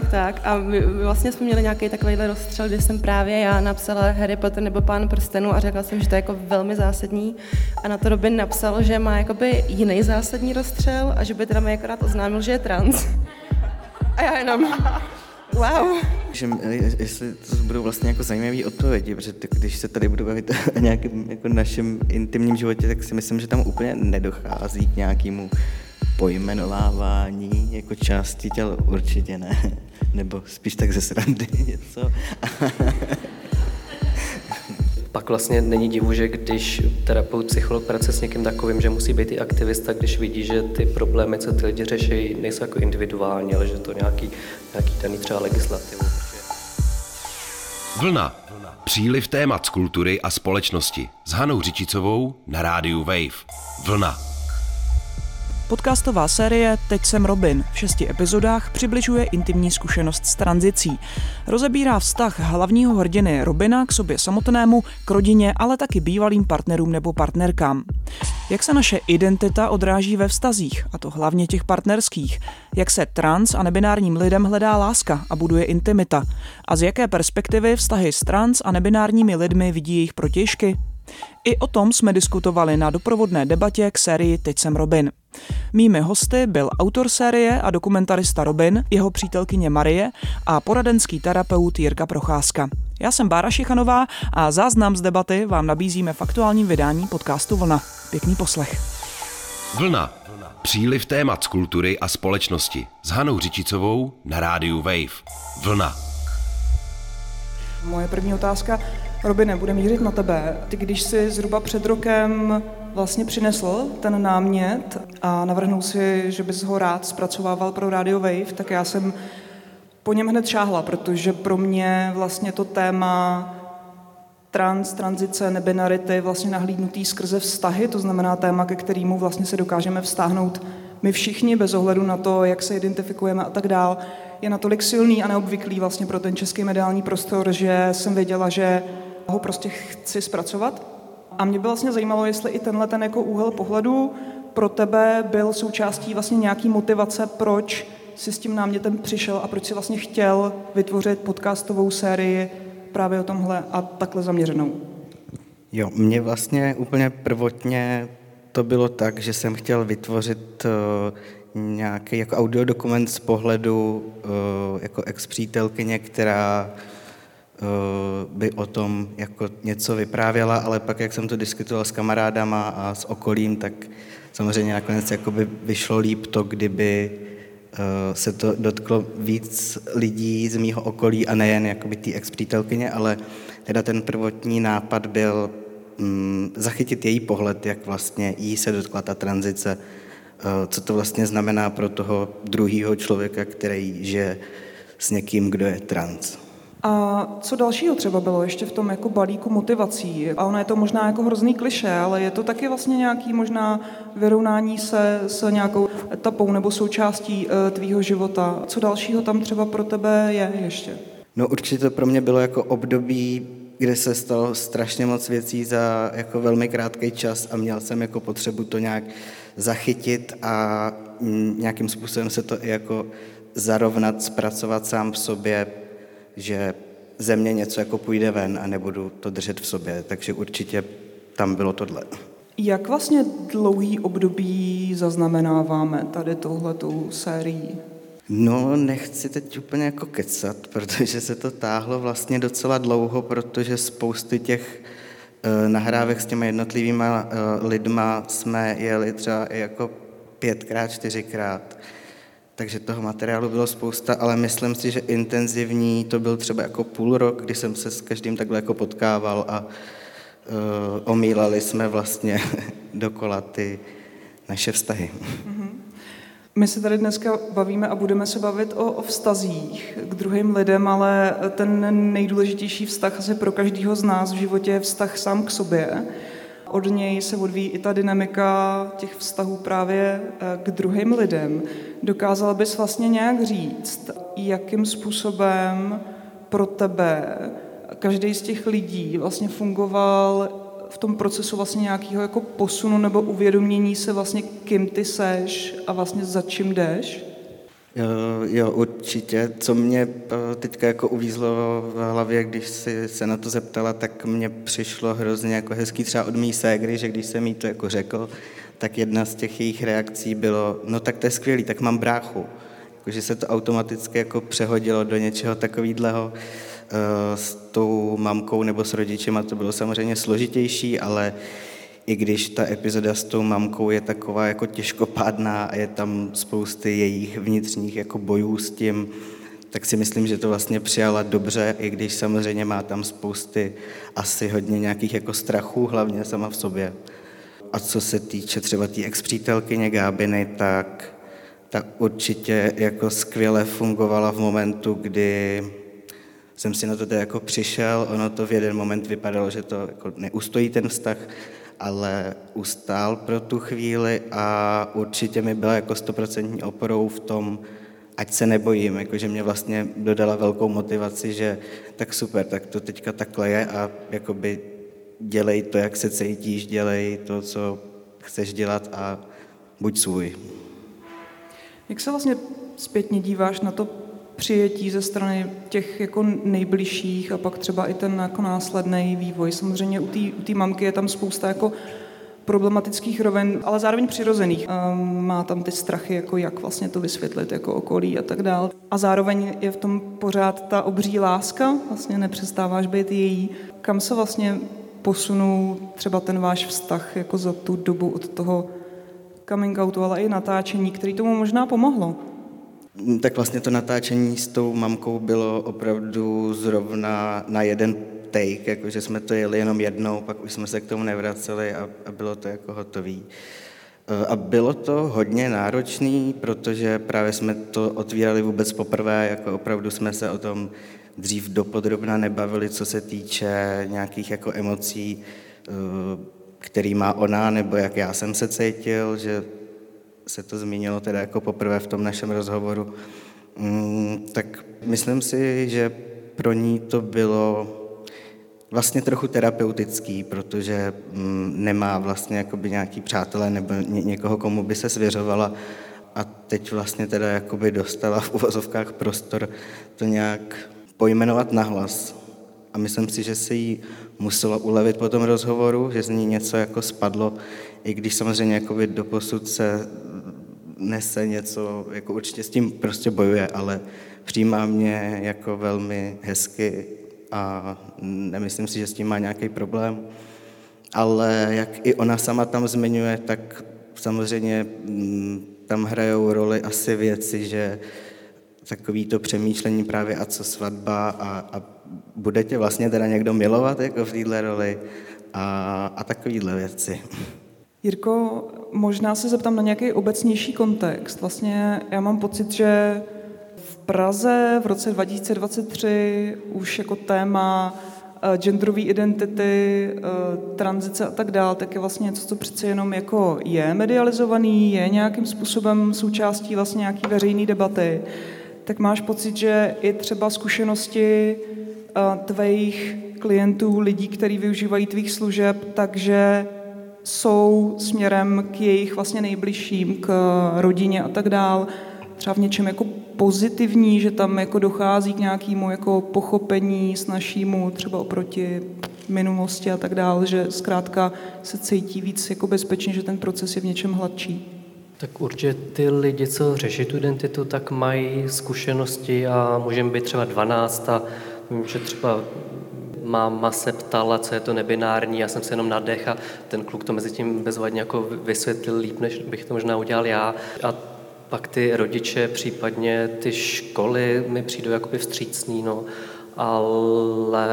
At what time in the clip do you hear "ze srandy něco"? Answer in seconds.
30.92-32.12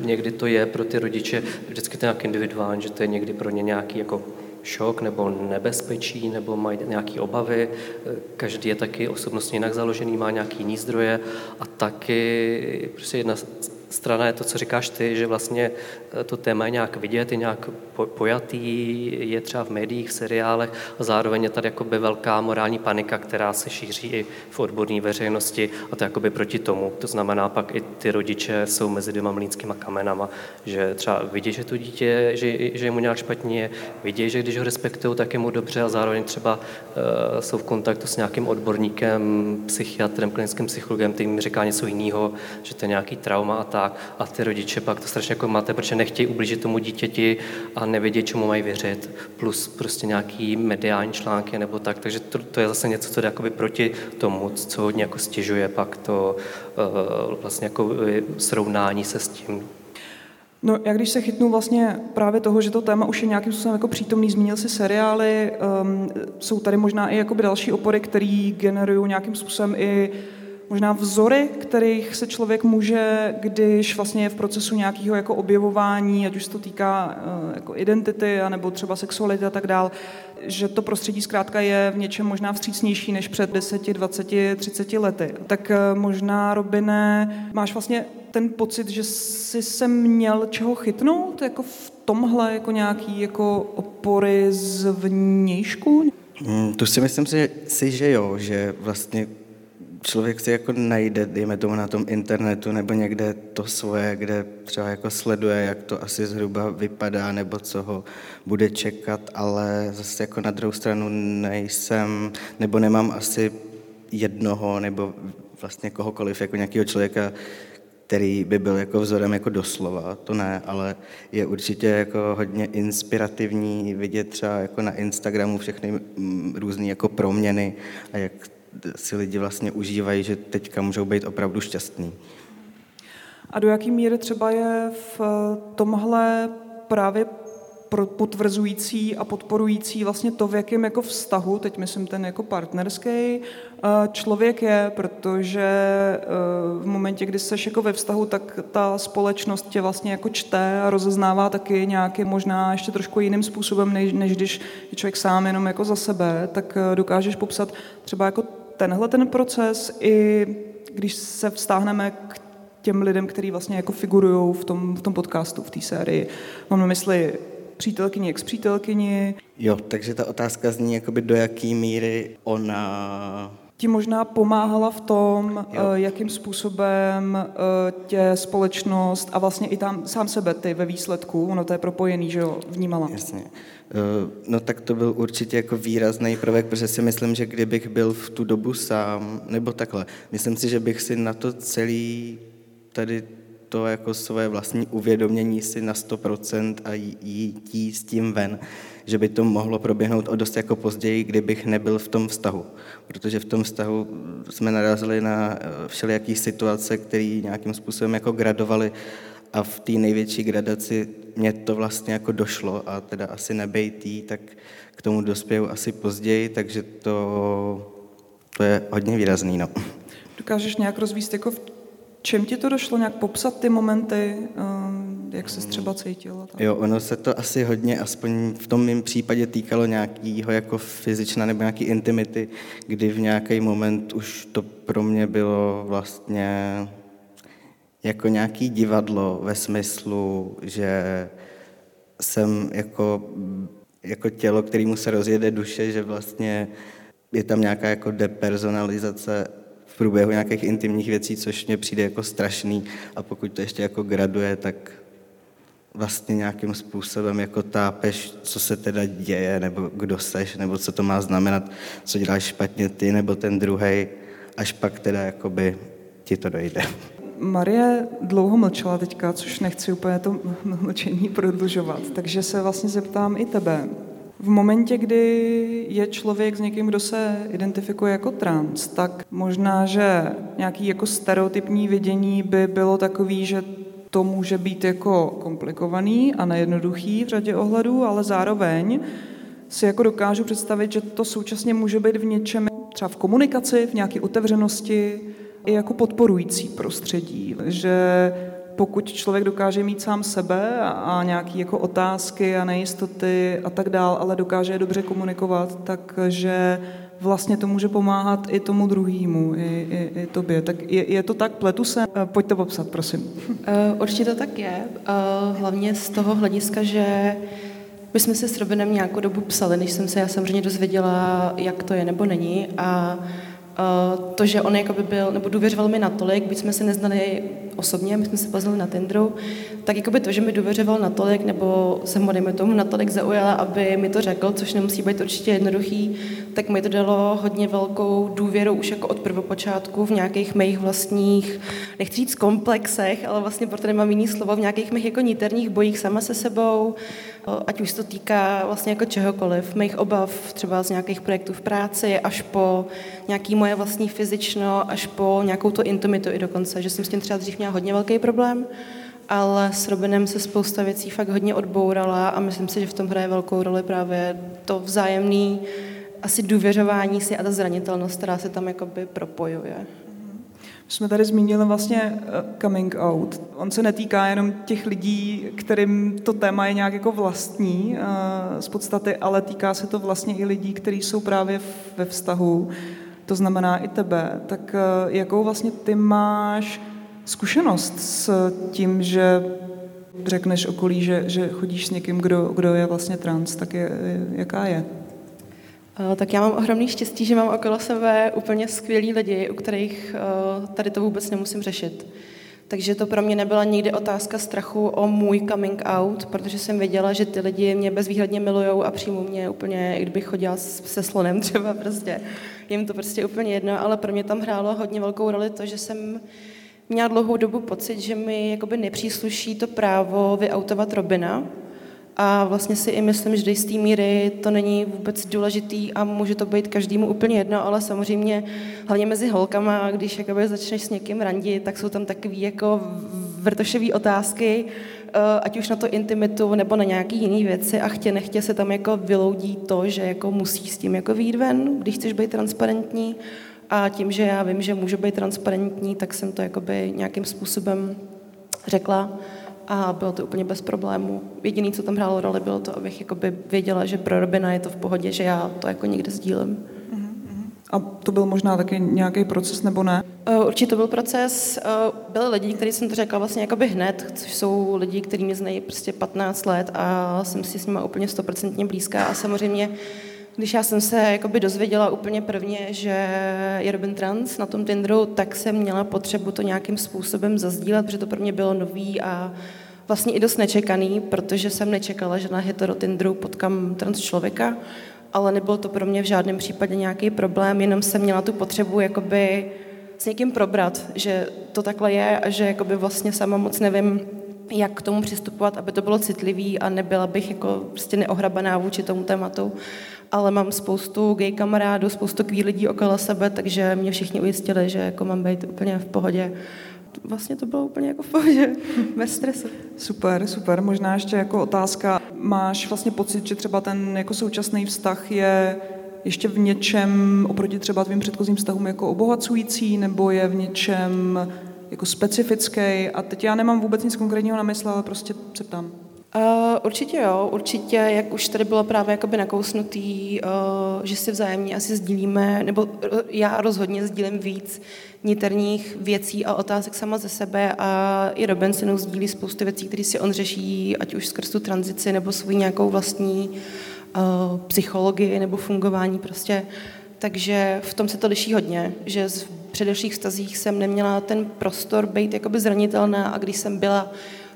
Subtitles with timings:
[0.00, 3.50] někdy to je pro ty rodiče vždycky to nějak individuální, že to je někdy pro
[3.50, 4.22] ně nějaký jako
[4.62, 7.68] šok nebo nebezpečí, nebo mají nějaké obavy.
[8.36, 11.20] Každý je taky osobnostně jinak založený, má nějaký jiný zdroje
[11.60, 13.34] a taky prostě jedna
[13.94, 15.70] strana je to, co říkáš ty, že vlastně
[16.20, 17.70] eh, to téma je nějak vidět, je nějak
[18.04, 23.18] pojatý, je třeba v médiích, v seriálech a zároveň je tady jakoby velká morální panika,
[23.18, 26.92] která se šíří i v odborné veřejnosti a to jakoby proti tomu.
[26.98, 30.28] To znamená, pak i ty rodiče jsou mezi dvěma mlínskýma kamenama,
[30.66, 33.70] že třeba vidí, že to dítě, že, že mu nějak špatně,
[34.04, 37.62] vidí, že když ho respektují, tak je mu dobře a zároveň třeba uh, jsou v
[37.62, 42.32] kontaktu s nějakým odborníkem, psychiatrem, klinickým psychologem, který mi říká něco jiného,
[42.62, 43.83] že to je nějaký trauma a tak.
[44.18, 47.36] A ty rodiče pak to strašně jako máte, protože nechtějí ublížit tomu dítěti
[47.76, 49.10] a nevědí, čemu mají věřit.
[49.36, 51.98] Plus prostě nějaký mediální články nebo tak.
[51.98, 55.68] Takže to, to je zase něco, co jde jakoby proti tomu, co hodně jako stěžuje
[55.68, 56.36] pak to
[57.28, 57.90] uh, vlastně jako
[58.38, 59.68] srovnání se s tím,
[60.66, 63.74] No, jak když se chytnu vlastně právě toho, že to téma už je nějakým způsobem
[63.74, 69.08] jako přítomný, zmínil si seriály, um, jsou tady možná i jakoby další opory, které generují
[69.08, 70.10] nějakým způsobem i
[70.70, 76.36] možná vzory, kterých se člověk může, když vlastně je v procesu nějakého jako objevování, ať
[76.36, 79.90] už se to týká uh, jako identity, nebo třeba sexuality a tak dál,
[80.40, 85.34] že to prostředí zkrátka je v něčem možná vstřícnější než před 10, 20, 30 lety.
[85.46, 91.62] Tak uh, možná, Robine, máš vlastně ten pocit, že jsi se měl čeho chytnout jako
[91.62, 96.12] v tomhle jako nějaký jako opory z vnějšku?
[96.46, 99.26] Mm, tu si myslím si, si, že jo, že vlastně
[100.04, 104.88] člověk si jako najde, dejme tomu na tom internetu nebo někde to svoje, kde třeba
[104.88, 108.04] jako sleduje, jak to asi zhruba vypadá nebo co ho
[108.46, 111.08] bude čekat, ale zase jako na druhou stranu
[111.40, 113.52] nejsem, nebo nemám asi
[114.12, 115.14] jednoho nebo
[115.60, 117.32] vlastně kohokoliv jako nějakého člověka,
[118.06, 120.96] který by byl jako vzorem jako doslova, to ne, ale
[121.32, 127.74] je určitě jako hodně inspirativní vidět třeba jako na Instagramu všechny mm, různé jako proměny
[128.12, 128.32] a jak
[128.96, 132.12] si lidi vlastně užívají, že teďka můžou být opravdu šťastní.
[133.50, 135.20] A do jaký míry třeba je v
[135.74, 136.48] tomhle
[136.88, 137.26] právě
[138.04, 143.40] potvrzující a podporující vlastně to, v jakém jako vztahu, teď myslím ten jako partnerský, eh,
[144.12, 146.26] člověk je, protože eh,
[146.78, 150.90] v momentě, kdy jsi jako ve vztahu, tak ta společnost tě vlastně jako čte a
[150.90, 155.66] rozeznává taky nějaký možná ještě trošku jiným způsobem, než, než když je člověk sám jenom
[155.66, 158.44] jako za sebe, tak eh, dokážeš popsat třeba jako
[158.76, 160.46] tenhle ten proces i
[160.94, 162.38] když se vztáhneme k
[162.82, 166.28] těm lidem, kteří vlastně jako figurují v tom, v tom podcastu, v té sérii.
[166.70, 167.34] Mám na mysli
[167.76, 169.34] přítelkyni, ex-přítelkyni.
[169.58, 175.66] Jo, takže ta otázka zní, jakoby do jaký míry ona ti možná pomáhala v tom,
[175.72, 175.82] jo.
[175.94, 181.46] Eh, jakým způsobem eh, tě společnost a vlastně i tam sám sebe ty ve výsledku,
[181.46, 183.08] ono to je propojený, že jo, vnímala.
[183.10, 183.44] Jasně.
[183.94, 188.12] Eh, no tak to byl určitě jako výrazný prvek, protože si myslím, že kdybych byl
[188.12, 192.38] v tu dobu sám, nebo takhle, myslím si, že bych si na to celý
[192.92, 193.22] tady
[193.68, 198.58] to jako své vlastní uvědomění si na 100% a jít s tím ven,
[199.04, 202.66] že by to mohlo proběhnout o dost jako později, kdybych nebyl v tom vztahu.
[203.06, 204.08] Protože v tom vztahu
[204.50, 208.92] jsme narazili na eh, všelijaký situace, které nějakým způsobem jako gradovaly
[209.54, 214.40] a v té největší gradaci mě to vlastně jako došlo a teda asi nebejtý, tak
[214.96, 217.92] k tomu dospěju asi později, takže to,
[218.56, 219.58] to je hodně výrazný.
[219.58, 219.68] No.
[220.38, 221.60] Dokážeš nějak rozvíst jako v
[222.22, 226.46] čem ti to došlo, nějak popsat ty momenty, ehm, jak se třeba cítila?
[226.46, 226.60] Tam?
[226.60, 231.46] Jo, ono se to asi hodně, aspoň v tom mém případě týkalo nějakého jako fyzična
[231.46, 232.48] nebo nějaký intimity,
[232.86, 236.88] kdy v nějaký moment už to pro mě bylo vlastně
[238.04, 241.28] jako nějaký divadlo ve smyslu, že
[242.20, 243.30] jsem jako,
[244.02, 246.68] jako tělo, kterému se rozjede duše, že vlastně
[247.32, 249.48] je tam nějaká jako depersonalizace
[249.86, 252.84] v průběhu nějakých intimních věcí, což mě přijde jako strašný
[253.16, 254.92] a pokud to ještě jako graduje, tak
[255.94, 261.02] vlastně nějakým způsobem jako tápeš, co se teda děje, nebo kdo seš, nebo co to
[261.02, 261.70] má znamenat,
[262.04, 264.06] co děláš špatně ty, nebo ten druhý,
[264.56, 265.78] až pak teda jakoby
[266.24, 266.82] ti to dojde.
[267.38, 273.44] Marie dlouho mlčela teďka, což nechci úplně to mlčení prodlužovat, takže se vlastně zeptám i
[273.44, 273.88] tebe.
[274.40, 280.32] V momentě, kdy je člověk s někým, kdo se identifikuje jako trans, tak možná, že
[280.58, 283.62] nějaký jako stereotypní vidění by bylo takový, že
[284.10, 289.00] to může být jako komplikovaný a nejednoduchý v řadě ohledů, ale zároveň
[289.68, 293.94] si jako dokážu představit, že to současně může být v něčem, třeba v komunikaci, v
[293.94, 295.20] nějaké otevřenosti,
[295.66, 298.32] i jako podporující prostředí, že
[298.76, 304.18] pokud člověk dokáže mít sám sebe a, nějaké jako otázky a nejistoty a tak dál,
[304.20, 306.80] ale dokáže je dobře komunikovat, takže
[307.20, 310.62] vlastně to může pomáhat i tomu druhému, i, i, i tobě.
[310.62, 312.02] Tak je, je to tak, pletu se?
[312.02, 313.20] Eh, pojďte popsat, prosím.
[313.48, 314.84] Uh, určitě to tak je.
[315.08, 317.36] Uh, hlavně z toho hlediska, že
[318.14, 321.82] my jsme si s Robinem nějakou dobu psali, než jsem se já samozřejmě dozvěděla, jak
[321.82, 322.68] to je nebo není.
[322.78, 323.18] A
[324.34, 327.42] to, že on jakoby byl, nebo důvěřoval mi natolik, byť jsme se neznali
[327.76, 329.34] osobně, my jsme se poznali na Tinderu,
[329.84, 333.96] tak jakoby to, že mi důvěřoval natolik, nebo jsem ho, dejme tomu, natolik zaujala, aby
[333.96, 336.16] mi to řekl, což nemusí být určitě jednoduchý,
[336.54, 341.60] tak mi to dalo hodně velkou důvěru už jako od prvopočátku v nějakých mých vlastních,
[341.98, 345.98] nechci říct komplexech, ale vlastně proto nemám jiný slovo, v nějakých mých jako niterních bojích
[345.98, 346.94] sama se sebou,
[347.66, 351.60] ať už se to týká vlastně jako čehokoliv, mých obav třeba z nějakých projektů v
[351.60, 352.86] práci, až po
[353.28, 357.20] nějaký moje vlastní fyzično, až po nějakou to intimitu i dokonce, že jsem s tím
[357.20, 358.66] třeba dřív měla hodně velký problém,
[359.28, 363.08] ale s Robinem se spousta věcí fakt hodně odbourala a myslím si, že v tom
[363.08, 365.60] hraje velkou roli právě to vzájemný
[366.22, 369.86] asi důvěřování si a ta zranitelnost, která se tam jakoby propojuje.
[370.88, 373.40] Jsme tady zmínili vlastně eh, coming out.
[373.56, 378.68] On se netýká jenom těch lidí, kterým to téma je nějak jako vlastní eh, z
[378.68, 381.60] podstaty, ale týká se to vlastně i lidí, kteří jsou právě
[381.96, 382.68] ve vztahu,
[383.26, 384.40] to znamená i tebe.
[384.46, 386.80] Tak eh, jakou vlastně ty máš
[387.24, 389.44] zkušenost s tím, že
[390.26, 393.90] řekneš okolí, že, že chodíš s někým, kdo, kdo je vlastně trans, tak je,
[394.32, 394.84] jaká je?
[395.98, 400.14] Eh, tak já mám ohromný štěstí, že mám okolo sebe úplně skvělí lidi, u kterých
[400.18, 402.06] eh, tady to vůbec nemusím řešit.
[402.68, 407.12] Takže to pro mě nebyla nikdy otázka strachu o můj coming out, protože jsem věděla,
[407.12, 411.40] že ty lidi mě bezvýhradně milujou a přijmou mě úplně, i kdybych chodila se slonem
[411.40, 412.20] třeba prostě.
[412.68, 415.78] Jim to prostě úplně jedno, ale pro mě tam hrálo hodně velkou roli to, že
[415.78, 416.20] jsem
[416.88, 421.44] měla dlouhou dobu pocit, že mi jakoby nepřísluší to právo vyautovat Robina,
[422.16, 426.34] a vlastně si i myslím, že do jisté míry to není vůbec důležitý a může
[426.34, 428.44] to být každému úplně jedno, ale samozřejmě
[428.86, 432.80] hlavně mezi holkama, když jakoby začneš s někým randit, tak jsou tam takové jako
[433.38, 434.64] vrtošové otázky,
[435.06, 438.54] eh, ať už na to intimitu nebo na nějaké jiné věci a chtě nechtě se
[438.54, 442.30] tam jako vyloudí to, že jako musí s tím jako výjít ven, když chceš být
[442.30, 443.16] transparentní.
[443.70, 447.96] A tím, že já vím, že můžu být transparentní, tak jsem to jakoby nějakým způsobem
[448.66, 449.18] řekla
[449.68, 451.22] a bylo to úplně bez problémů.
[451.42, 454.70] Jediné, co tam hrálo roli, bylo to, abych jakoby věděla, že pro Robina je to
[454.70, 456.66] v pohodě, že já to jako někde sdílím.
[457.74, 460.02] A to byl možná taky nějaký proces, nebo ne?
[460.28, 461.58] Uh, určitě to byl proces.
[461.64, 465.34] Uh, byli lidi, kteří jsem to řekla vlastně jakoby hned, což jsou lidi, kteří mě
[465.34, 469.04] znají prostě 15 let a jsem si s nimi úplně stoprocentně blízká.
[469.04, 469.70] A samozřejmě
[470.36, 473.08] když já jsem se jakoby dozvěděla úplně prvně, že
[473.58, 477.98] je Robin trans na tom Tinderu, tak jsem měla potřebu to nějakým způsobem zazdílet, protože
[477.98, 479.34] to pro mě bylo nový a
[479.88, 484.56] vlastně i dost nečekaný, protože jsem nečekala, že na hetero Tinderu potkám trans člověka,
[485.12, 488.80] ale nebylo to pro mě v žádném případě nějaký problém, jenom jsem měla tu potřebu
[488.80, 489.52] jakoby
[489.98, 494.00] s někým probrat, že to takhle je a že jakoby vlastně sama moc nevím,
[494.50, 498.82] jak k tomu přistupovat, aby to bylo citlivý a nebyla bych jako prostě neohrabaná vůči
[498.82, 499.52] tomu tématu
[500.12, 504.78] ale mám spoustu gay kamarádů, spoustu queer lidí okolo sebe, takže mě všichni ujistili, že
[504.78, 506.32] jako mám být úplně v pohodě.
[507.04, 508.52] Vlastně to bylo úplně jako v pohodě,
[508.96, 509.48] bez stresu.
[509.76, 510.62] Super, super.
[510.62, 515.56] Možná ještě jako otázka, máš vlastně pocit, že třeba ten jako současný vztah je
[516.04, 521.18] ještě v něčem oproti třeba tvým předchozím vztahům jako obohacující, nebo je v něčem
[521.70, 522.88] jako specifický.
[522.94, 525.83] A teď já nemám vůbec nic konkrétního na mysli, ale prostě se ptám.
[526.16, 526.22] Uh,
[526.64, 531.76] určitě jo, určitě, jak už tady bylo právě jakoby nakousnutý, uh, že si vzájemně asi
[531.76, 532.70] sdílíme, nebo uh,
[533.08, 534.62] já rozhodně sdílím víc
[535.04, 539.68] niterních věcí a otázek sama ze sebe a i Robin se mnou sdílí spoustu věcí,
[539.68, 545.18] které si on řeší, ať už skrz tu tranzici nebo svou nějakou vlastní uh, psychologii
[545.18, 546.42] nebo fungování prostě.
[546.98, 551.86] Takže v tom se to liší hodně, že v předevších vztazích jsem neměla ten prostor
[551.86, 553.92] být jakoby zranitelná a když jsem byla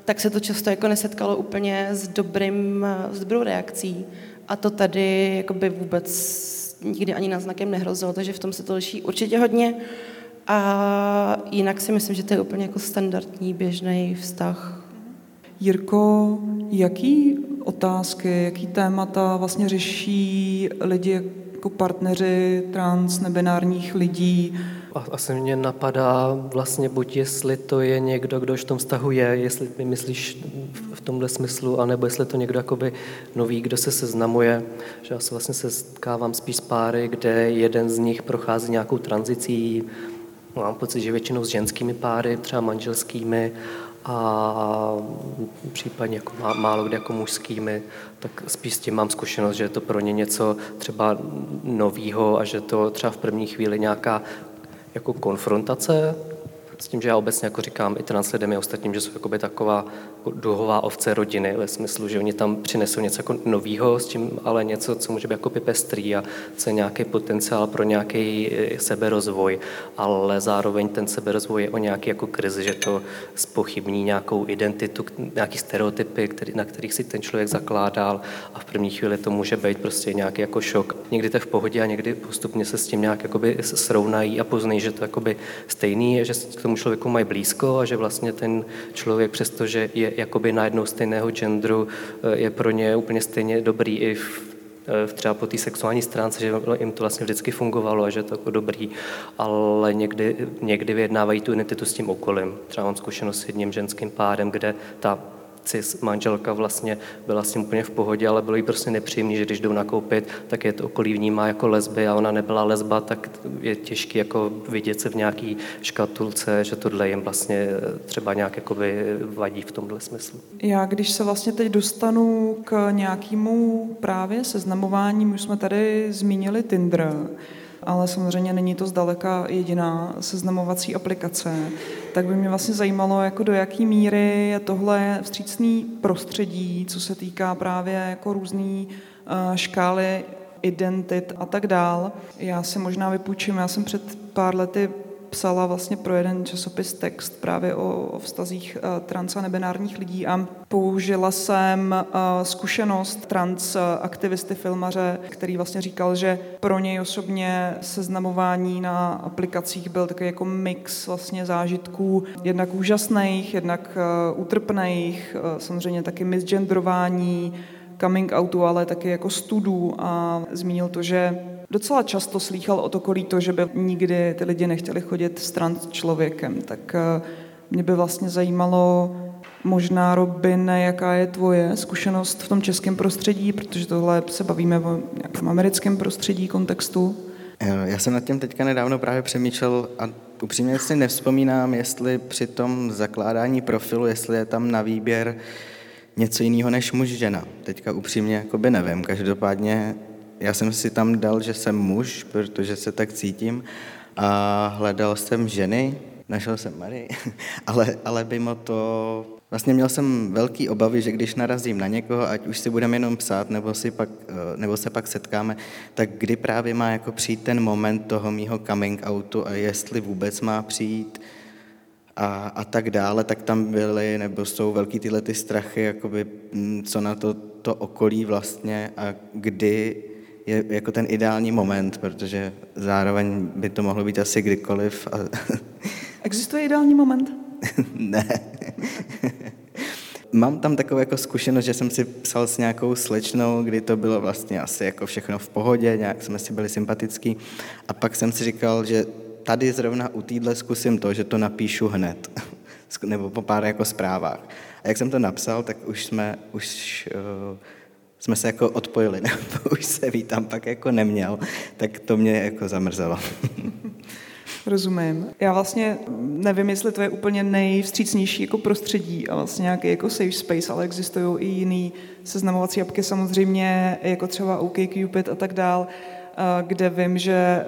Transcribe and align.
tak 0.09 0.21
se 0.21 0.31
to 0.31 0.41
často 0.41 0.71
jako 0.71 0.89
nesetkalo 0.89 1.37
úplně 1.37 1.89
s, 1.91 2.09
dobrým, 2.09 2.87
s 3.13 3.21
dobrou 3.21 3.43
reakcí. 3.43 4.07
A 4.49 4.57
to 4.57 4.71
tady 4.71 5.37
jakoby 5.37 5.69
vůbec 5.69 6.09
nikdy 6.85 7.15
ani 7.15 7.29
náznakem 7.29 7.71
nehrozilo, 7.71 8.13
takže 8.13 8.33
v 8.33 8.39
tom 8.39 8.53
se 8.53 8.63
to 8.63 8.75
liší 8.75 9.03
určitě 9.03 9.39
hodně. 9.39 9.75
A 10.47 11.43
jinak 11.51 11.81
si 11.81 11.93
myslím, 11.93 12.17
že 12.17 12.23
to 12.23 12.35
je 12.35 12.41
úplně 12.41 12.65
jako 12.65 12.79
standardní, 12.79 13.55
běžný 13.55 14.15
vztah. 14.15 14.85
Jirko, 15.61 16.39
jaký 16.71 17.39
otázky, 17.65 18.45
jaký 18.45 18.67
témata 18.67 19.37
vlastně 19.37 19.69
řeší 19.69 20.69
lidi 20.81 21.23
jako 21.53 21.71
partneři 21.71 22.63
trans, 22.73 23.21
nebinárních 23.21 23.95
lidí, 23.95 24.59
asi 24.95 25.35
mě 25.35 25.57
napadá 25.57 26.39
vlastně 26.53 26.89
buď 26.89 27.17
jestli 27.17 27.57
to 27.57 27.81
je 27.81 28.01
někdo, 28.01 28.41
kdo 28.41 28.57
v 28.57 28.65
tom 28.65 28.79
vztahu 28.79 29.11
je, 29.11 29.27
jestli 29.27 29.69
mi 29.79 29.85
myslíš 29.85 30.39
v 30.95 31.01
tomhle 31.01 31.29
smyslu, 31.29 31.81
anebo 31.81 32.07
jestli 32.07 32.27
to 32.27 32.37
někdo 32.37 32.59
jakoby 32.59 32.93
nový, 33.35 33.61
kdo 33.61 33.77
se 33.77 33.91
seznamuje, 33.91 34.63
že 35.03 35.15
já 35.15 35.21
se 35.21 35.31
vlastně 35.31 35.55
setkávám 35.55 36.35
spíš 36.35 36.57
s 36.57 36.61
páry, 36.61 37.09
kde 37.09 37.31
jeden 37.51 37.91
z 37.91 37.99
nich 37.99 38.23
prochází 38.23 38.71
nějakou 38.71 38.99
tranzicí, 38.99 39.85
mám 40.57 40.75
pocit, 40.75 41.01
že 41.01 41.13
většinou 41.13 41.45
s 41.45 41.49
ženskými 41.49 41.95
páry, 41.95 42.37
třeba 42.37 42.61
manželskými, 42.61 43.53
a 44.05 44.97
případně 45.73 46.17
jako 46.17 46.33
má, 46.41 46.53
málo 46.53 46.85
kdy 46.85 46.95
jako 46.95 47.13
mužskými, 47.13 47.83
tak 48.19 48.43
spíš 48.47 48.75
s 48.75 48.79
tím 48.79 48.95
mám 48.95 49.11
zkušenost, 49.11 49.57
že 49.57 49.65
je 49.65 49.69
to 49.69 49.81
pro 49.81 50.01
ně 50.01 50.13
něco 50.13 50.57
třeba 50.79 51.19
novýho 51.65 52.39
a 52.39 52.45
že 52.45 52.61
to 52.61 52.91
třeba 52.91 53.11
v 53.11 53.17
první 53.17 53.47
chvíli 53.47 53.79
nějaká 53.79 54.23
jako 54.99 55.13
konfrontace 55.13 56.15
s 56.79 56.89
tím, 56.89 57.03
že 57.03 57.09
já 57.09 57.17
obecně 57.17 57.47
jako 57.47 57.63
říkám 57.63 57.97
i 57.99 58.03
trans 58.03 58.33
lidem 58.33 58.53
i 58.53 58.57
ostatním, 58.57 58.95
že 58.95 59.01
jsou 59.01 59.11
jakoby 59.15 59.39
taková 59.39 59.85
jako 60.19 60.31
duhová 60.31 60.85
ovce 60.85 61.15
rodiny, 61.15 61.55
ve 61.57 61.69
smyslu, 61.69 62.09
že 62.09 62.19
oni 62.19 62.33
tam 62.33 62.57
přinesou 62.57 63.01
něco 63.01 63.19
jako 63.19 63.37
novýho, 63.45 63.99
s 63.99 64.07
tím 64.07 64.31
ale 64.45 64.65
něco, 64.65 64.95
co 64.95 65.13
může 65.13 65.29
být 65.29 65.35
jako 65.35 65.51
pestrý 65.51 66.17
a 66.17 66.25
co 66.57 66.71
je 66.71 66.75
nějaký 66.75 67.05
potenciál 67.05 67.67
pro 67.67 67.83
nějaký 67.83 68.51
eh, 68.53 68.79
seberozvoj, 68.79 69.59
ale 69.97 70.41
zároveň 70.41 70.89
ten 70.89 71.07
seberozvoj 71.07 71.63
je 71.63 71.71
o 71.71 71.79
nějaký 71.79 72.09
jako 72.09 72.27
krizi, 72.27 72.65
že 72.65 72.75
to 72.75 73.03
spochybní 73.35 74.05
nějakou 74.05 74.49
identitu, 74.49 75.05
nějaký 75.35 75.59
stereotypy, 75.59 76.29
který, 76.29 76.53
na 76.55 76.65
kterých 76.65 76.95
si 76.95 77.05
ten 77.05 77.23
člověk 77.23 77.49
zakládal 77.49 78.21
a 78.55 78.59
v 78.59 78.65
první 78.65 78.91
chvíli 78.91 79.19
to 79.19 79.31
může 79.31 79.57
být 79.57 79.79
prostě 79.79 80.15
nějaký 80.15 80.41
jako 80.41 80.61
šok. 80.61 80.97
Někdy 81.11 81.31
to 81.31 81.37
je 81.37 81.41
v 81.41 81.47
pohodě 81.47 81.83
a 81.83 81.87
někdy 81.87 82.15
postupně 82.15 82.65
se 82.65 82.79
s 82.79 82.87
tím 82.87 83.01
nějak 83.01 83.27
srovnají 83.63 84.41
a 84.41 84.45
poznají, 84.45 84.81
že 84.81 84.93
to 84.93 85.05
je 85.05 85.09
jakoby 85.09 85.37
stejný, 85.67 86.25
že 86.25 86.35
k 86.35 86.68
člověku 86.77 87.09
mají 87.09 87.25
blízko 87.25 87.79
a 87.79 87.85
že 87.85 87.97
vlastně 87.97 88.33
ten 88.33 88.65
člověk, 88.93 89.31
přestože 89.31 89.91
je 89.95 90.13
jakoby 90.17 90.53
najednou 90.53 90.87
stejného 90.87 91.31
genderu, 91.31 91.89
eh, 92.23 92.39
je 92.39 92.51
pro 92.51 92.71
ně 92.71 92.97
úplně 92.97 93.21
stejně 93.21 93.61
dobrý 93.61 93.99
i 93.99 94.15
v 94.15 94.49
eh, 94.87 95.07
v 95.07 95.13
třeba 95.13 95.35
po 95.35 95.47
té 95.47 95.59
sexuální 95.59 96.03
stránce, 96.03 96.41
že 96.41 96.53
jim 96.81 96.93
to 96.93 97.03
vlastně 97.03 97.25
vždycky 97.25 97.51
fungovalo 97.51 98.05
a 98.05 98.11
že 98.11 98.21
je 98.21 98.25
to 98.25 98.35
jako 98.35 98.51
dobrý, 98.51 98.91
ale 99.39 99.95
někdy, 99.95 100.37
někdy 100.63 100.95
vyjednávají 100.95 101.41
tu 101.41 101.53
identitu 101.53 101.85
s 101.85 101.93
tím 101.93 102.11
okolím. 102.11 102.55
Třeba 102.69 102.85
mám 102.85 102.97
zkušenost 102.97 103.41
s 103.41 103.47
jedním 103.47 103.73
ženským 103.73 104.11
párem, 104.11 104.51
kde 104.51 104.75
ta 105.01 105.19
cis 105.69 106.01
manželka 106.01 106.53
vlastně 106.53 106.99
byla 107.27 107.43
s 107.43 107.53
tím 107.53 107.63
úplně 107.63 107.83
v 107.85 107.91
pohodě, 107.91 108.29
ale 108.29 108.43
bylo 108.43 108.57
jí 108.57 108.63
prostě 108.63 108.91
nepříjemné, 108.91 109.37
že 109.37 109.45
když 109.45 109.61
jdou 109.61 109.73
nakoupit, 109.73 110.29
tak 110.49 110.65
je 110.65 110.73
to 110.73 110.85
okolí 110.85 111.15
vnímá 111.15 111.47
jako 111.47 111.69
lesby 111.69 112.09
a 112.09 112.15
ona 112.15 112.33
nebyla 112.33 112.65
lesba, 112.65 113.01
tak 113.01 113.31
je 113.61 113.77
těžké 113.77 114.19
jako 114.19 114.53
vidět 114.69 115.01
se 115.01 115.09
v 115.09 115.15
nějaký 115.15 115.57
škatulce, 115.83 116.65
že 116.65 116.77
tohle 116.77 117.09
jim 117.09 117.21
vlastně 117.21 117.69
třeba 118.07 118.35
nějak 118.35 118.57
jakoby 118.57 119.17
vadí 119.21 119.63
v 119.63 119.73
tomhle 119.73 120.01
smyslu. 120.01 120.41
Já 120.63 120.87
když 120.87 121.11
se 121.11 121.25
vlastně 121.25 121.53
teď 121.53 121.73
dostanu 121.73 122.57
k 122.65 122.91
nějakému 122.91 123.91
právě 124.01 124.45
seznamování, 124.45 125.27
už 125.27 125.43
jsme 125.43 125.57
tady 125.57 126.07
zmínili 126.13 126.63
Tinder, 126.63 127.29
ale 127.83 128.09
samozřejmě 128.09 128.53
není 128.53 128.75
to 128.75 128.87
zdaleka 128.87 129.47
jediná 129.49 130.17
seznamovací 130.21 130.95
aplikace, 130.95 131.55
tak 132.15 132.27
by 132.27 132.35
mě 132.35 132.49
vlastně 132.49 132.75
zajímalo, 132.75 133.23
jako 133.23 133.43
do 133.43 133.53
jaké 133.53 133.87
míry 133.87 134.49
je 134.49 134.61
tohle 134.61 135.19
vstřícný 135.23 135.85
prostředí, 136.01 136.87
co 136.89 137.01
se 137.01 137.15
týká 137.15 137.55
právě 137.55 137.95
jako 137.95 138.33
různý 138.33 138.89
uh, 138.89 139.57
škály 139.57 140.25
identit 140.63 141.33
a 141.37 141.47
tak 141.47 141.67
dál. 141.67 142.13
Já 142.39 142.63
si 142.63 142.79
možná 142.79 143.11
vypůjčím, 143.11 143.57
já 143.57 143.69
jsem 143.69 143.85
před 143.85 144.19
pár 144.33 144.55
lety 144.55 144.91
psala 145.31 145.67
vlastně 145.67 145.97
pro 145.97 146.15
jeden 146.15 146.45
časopis 146.45 146.93
text 146.93 147.41
právě 147.41 147.75
o, 147.75 148.07
o 148.07 148.19
vztazích 148.19 148.79
uh, 148.83 149.07
trans 149.07 149.37
a 149.37 149.41
nebinárních 149.41 149.99
lidí 149.99 150.27
a 150.27 150.47
použila 150.69 151.31
jsem 151.31 151.95
uh, 152.15 152.43
zkušenost 152.43 153.27
trans 153.27 153.77
aktivisty 154.01 154.55
filmaře, 154.55 155.19
který 155.29 155.57
vlastně 155.57 155.81
říkal, 155.81 156.15
že 156.15 156.39
pro 156.61 156.79
něj 156.79 157.01
osobně 157.01 157.75
seznamování 157.81 158.81
na 158.81 159.13
aplikacích 159.13 159.89
byl 159.89 160.07
takový 160.07 160.27
jako 160.27 160.45
mix 160.45 161.07
vlastně 161.07 161.47
zážitků, 161.47 162.25
jednak 162.45 162.75
úžasných, 162.75 163.55
jednak 163.55 163.99
utrpných, 164.37 165.37
samozřejmě 165.59 166.03
taky 166.03 166.25
misgendrování, 166.25 167.55
coming 168.01 168.33
outu, 168.33 168.65
ale 168.65 168.87
taky 168.87 169.09
jako 169.09 169.31
studů 169.31 169.95
a 169.99 170.43
zmínil 170.53 170.89
to, 170.89 171.03
že 171.03 171.39
docela 171.71 172.03
často 172.03 172.41
slýchal 172.41 172.81
od 172.81 172.95
okolí 172.95 173.25
to, 173.25 173.41
že 173.41 173.53
by 173.53 173.63
nikdy 173.75 174.35
ty 174.39 174.45
lidi 174.45 174.67
nechtěli 174.67 175.01
chodit 175.01 175.39
s 175.39 175.51
trans 175.51 175.89
člověkem. 175.91 176.63
Tak 176.63 176.95
eh, 176.95 177.23
mě 177.71 177.83
by 177.83 177.95
vlastně 177.95 178.31
zajímalo, 178.31 179.17
možná, 179.65 180.15
Robin, 180.15 180.69
jaká 180.69 181.15
je 181.15 181.27
tvoje 181.27 181.77
zkušenost 181.77 182.43
v 182.43 182.49
tom 182.49 182.63
českém 182.63 182.97
prostředí, 182.97 183.53
protože 183.53 183.87
tohle 183.87 184.23
se 184.27 184.45
bavíme 184.45 184.79
o 184.79 185.01
nějakém 185.17 185.49
americkém 185.49 185.97
prostředí, 185.97 186.49
kontextu. 186.49 187.17
Eh, 187.61 187.91
já 187.91 187.99
jsem 187.99 188.13
nad 188.13 188.25
tím 188.25 188.41
teďka 188.41 188.65
nedávno 188.65 188.99
právě 188.99 189.23
přemýšlel 189.23 189.89
a 189.99 190.09
upřímně 190.43 190.79
si 190.79 190.97
nevzpomínám, 190.97 191.75
jestli 191.75 192.19
při 192.19 192.47
tom 192.47 192.91
zakládání 192.91 193.61
profilu, 193.61 194.07
jestli 194.07 194.37
je 194.37 194.45
tam 194.45 194.71
na 194.71 194.83
výběr 194.83 195.37
něco 196.17 196.43
jiného 196.43 196.71
než 196.71 196.93
muž 196.93 197.09
žena. 197.09 197.45
Teďka 197.65 197.93
upřímně 197.93 198.35
jakoby 198.35 198.71
nevím. 198.71 199.05
Každopádně 199.05 199.95
já 200.41 200.55
jsem 200.55 200.73
si 200.73 200.91
tam 200.91 201.21
dal, 201.21 201.41
že 201.41 201.55
jsem 201.55 201.77
muž, 201.77 202.25
protože 202.33 202.77
se 202.77 202.93
tak 202.93 203.13
cítím. 203.13 203.65
A 204.17 204.67
hledal 204.79 205.17
jsem 205.17 205.49
ženy, 205.49 205.99
našel 206.29 206.57
jsem 206.57 206.79
Marii, 206.79 207.09
ale, 207.67 207.97
ale 208.05 208.25
mimo 208.25 208.55
to 208.55 209.39
Vlastně 209.51 209.75
měl 209.75 209.89
jsem 209.89 210.33
velký 210.33 210.69
obavy, 210.69 211.03
že 211.03 211.13
když 211.13 211.35
narazím 211.35 211.79
na 211.79 211.87
někoho, 211.87 212.29
ať 212.29 212.47
už 212.47 212.59
si 212.59 212.71
budeme 212.71 212.97
jenom 212.97 213.17
psát, 213.17 213.51
nebo, 213.51 213.75
si 213.75 213.91
pak, 213.91 214.09
eh, 214.29 214.57
nebo 214.57 214.77
se 214.77 214.91
pak 214.91 215.07
setkáme, 215.07 215.57
tak 215.95 216.11
kdy 216.19 216.37
právě 216.37 216.75
má 216.75 216.91
jako 216.91 217.13
přijít 217.13 217.43
ten 217.43 217.61
moment 217.61 217.99
toho 217.99 218.31
mýho 218.31 218.59
coming 218.59 219.03
outu 219.09 219.47
a 219.47 219.53
jestli 219.53 220.01
vůbec 220.01 220.41
má 220.41 220.63
přijít 220.63 221.21
a, 222.17 222.49
a 222.49 222.65
tak 222.65 222.91
dále, 222.91 223.25
tak 223.25 223.43
tam 223.43 223.65
byly, 223.65 224.19
nebo 224.19 224.45
jsou 224.45 224.73
velký 224.73 224.99
tyhle 224.99 225.21
ty 225.21 225.35
strachy, 225.35 225.83
jakoby, 225.83 226.27
mm, 226.53 226.83
co 226.83 227.01
na 227.01 227.15
to, 227.15 227.35
to 227.35 227.75
okolí 227.75 228.25
vlastně 228.25 228.91
a 228.97 229.15
kdy 229.35 230.05
je 230.49 230.65
jako 230.69 230.93
ten 230.93 231.07
ideální 231.09 231.53
moment, 231.53 231.99
protože 231.99 232.53
zároveň 232.75 233.49
by 233.57 233.71
to 233.71 233.83
mohlo 233.83 234.05
být 234.05 234.19
asi 234.19 234.43
kdykoliv. 234.43 235.09
A... 235.13 235.19
Existuje 236.23 236.63
ideální 236.63 236.95
moment? 236.95 237.33
ne. 237.95 238.41
Mám 240.33 240.61
tam 240.61 240.77
takovou 240.77 241.01
jako 241.01 241.17
zkušenost, 241.17 241.65
že 241.65 241.75
jsem 241.75 241.91
si 241.91 242.05
psal 242.05 242.47
s 242.47 242.59
nějakou 242.59 242.95
slečnou, 242.95 243.63
kdy 243.63 243.81
to 243.81 243.97
bylo 243.97 244.21
vlastně 244.21 244.61
asi 244.61 244.85
jako 244.85 245.07
všechno 245.07 245.39
v 245.39 245.49
pohodě, 245.49 245.97
nějak 245.97 246.23
jsme 246.23 246.39
si 246.39 246.53
byli 246.53 246.69
sympatický 246.69 247.37
a 247.89 247.93
pak 247.93 248.17
jsem 248.17 248.33
si 248.33 248.45
říkal, 248.45 248.85
že 248.85 249.07
tady 249.43 249.73
zrovna 249.73 250.09
u 250.09 250.23
týdle 250.23 250.55
zkusím 250.55 250.99
to, 250.99 251.15
že 251.15 251.25
to 251.25 251.39
napíšu 251.39 251.89
hned, 251.89 252.31
nebo 253.05 253.31
po 253.31 253.43
pár 253.43 253.65
jako 253.65 253.85
zprávách. 253.85 254.49
A 254.85 254.89
jak 254.89 254.97
jsem 254.97 255.11
to 255.11 255.19
napsal, 255.19 255.63
tak 255.63 255.89
už 255.89 256.05
jsme, 256.05 256.39
už 256.53 257.09
uh, 257.53 257.59
jsme 258.19 258.37
se 258.37 258.47
jako 258.47 258.71
odpojili, 258.71 259.21
nebo 259.53 259.71
už 259.73 259.85
se 259.85 260.11
vítám 260.11 260.45
pak 260.45 260.67
jako 260.67 260.91
neměl, 260.91 261.39
tak 261.77 261.99
to 261.99 262.17
mě 262.17 262.37
jako 262.37 262.69
zamrzelo. 262.69 263.19
Rozumím. 264.67 265.27
Já 265.41 265.53
vlastně 265.53 265.99
nevím, 266.21 266.71
jestli 266.71 266.93
to 266.93 267.03
je 267.03 267.09
úplně 267.09 267.43
nejvstřícnější 267.43 268.43
jako 268.43 268.59
prostředí 268.59 269.29
a 269.29 269.35
vlastně 269.35 269.63
nějaký 269.63 269.89
jako 269.89 270.11
safe 270.11 270.33
space, 270.33 270.73
ale 270.73 270.85
existují 270.85 271.45
i 271.45 271.47
jiný 271.47 271.93
seznamovací 272.25 272.81
apky 272.81 273.03
samozřejmě, 273.03 273.99
jako 274.03 274.27
třeba 274.27 274.59
OkCupid 274.59 275.29
a 275.29 275.35
tak 275.35 275.53
dál, 275.53 275.87
kde 276.67 276.91
vím, 276.91 277.19
že 277.19 277.65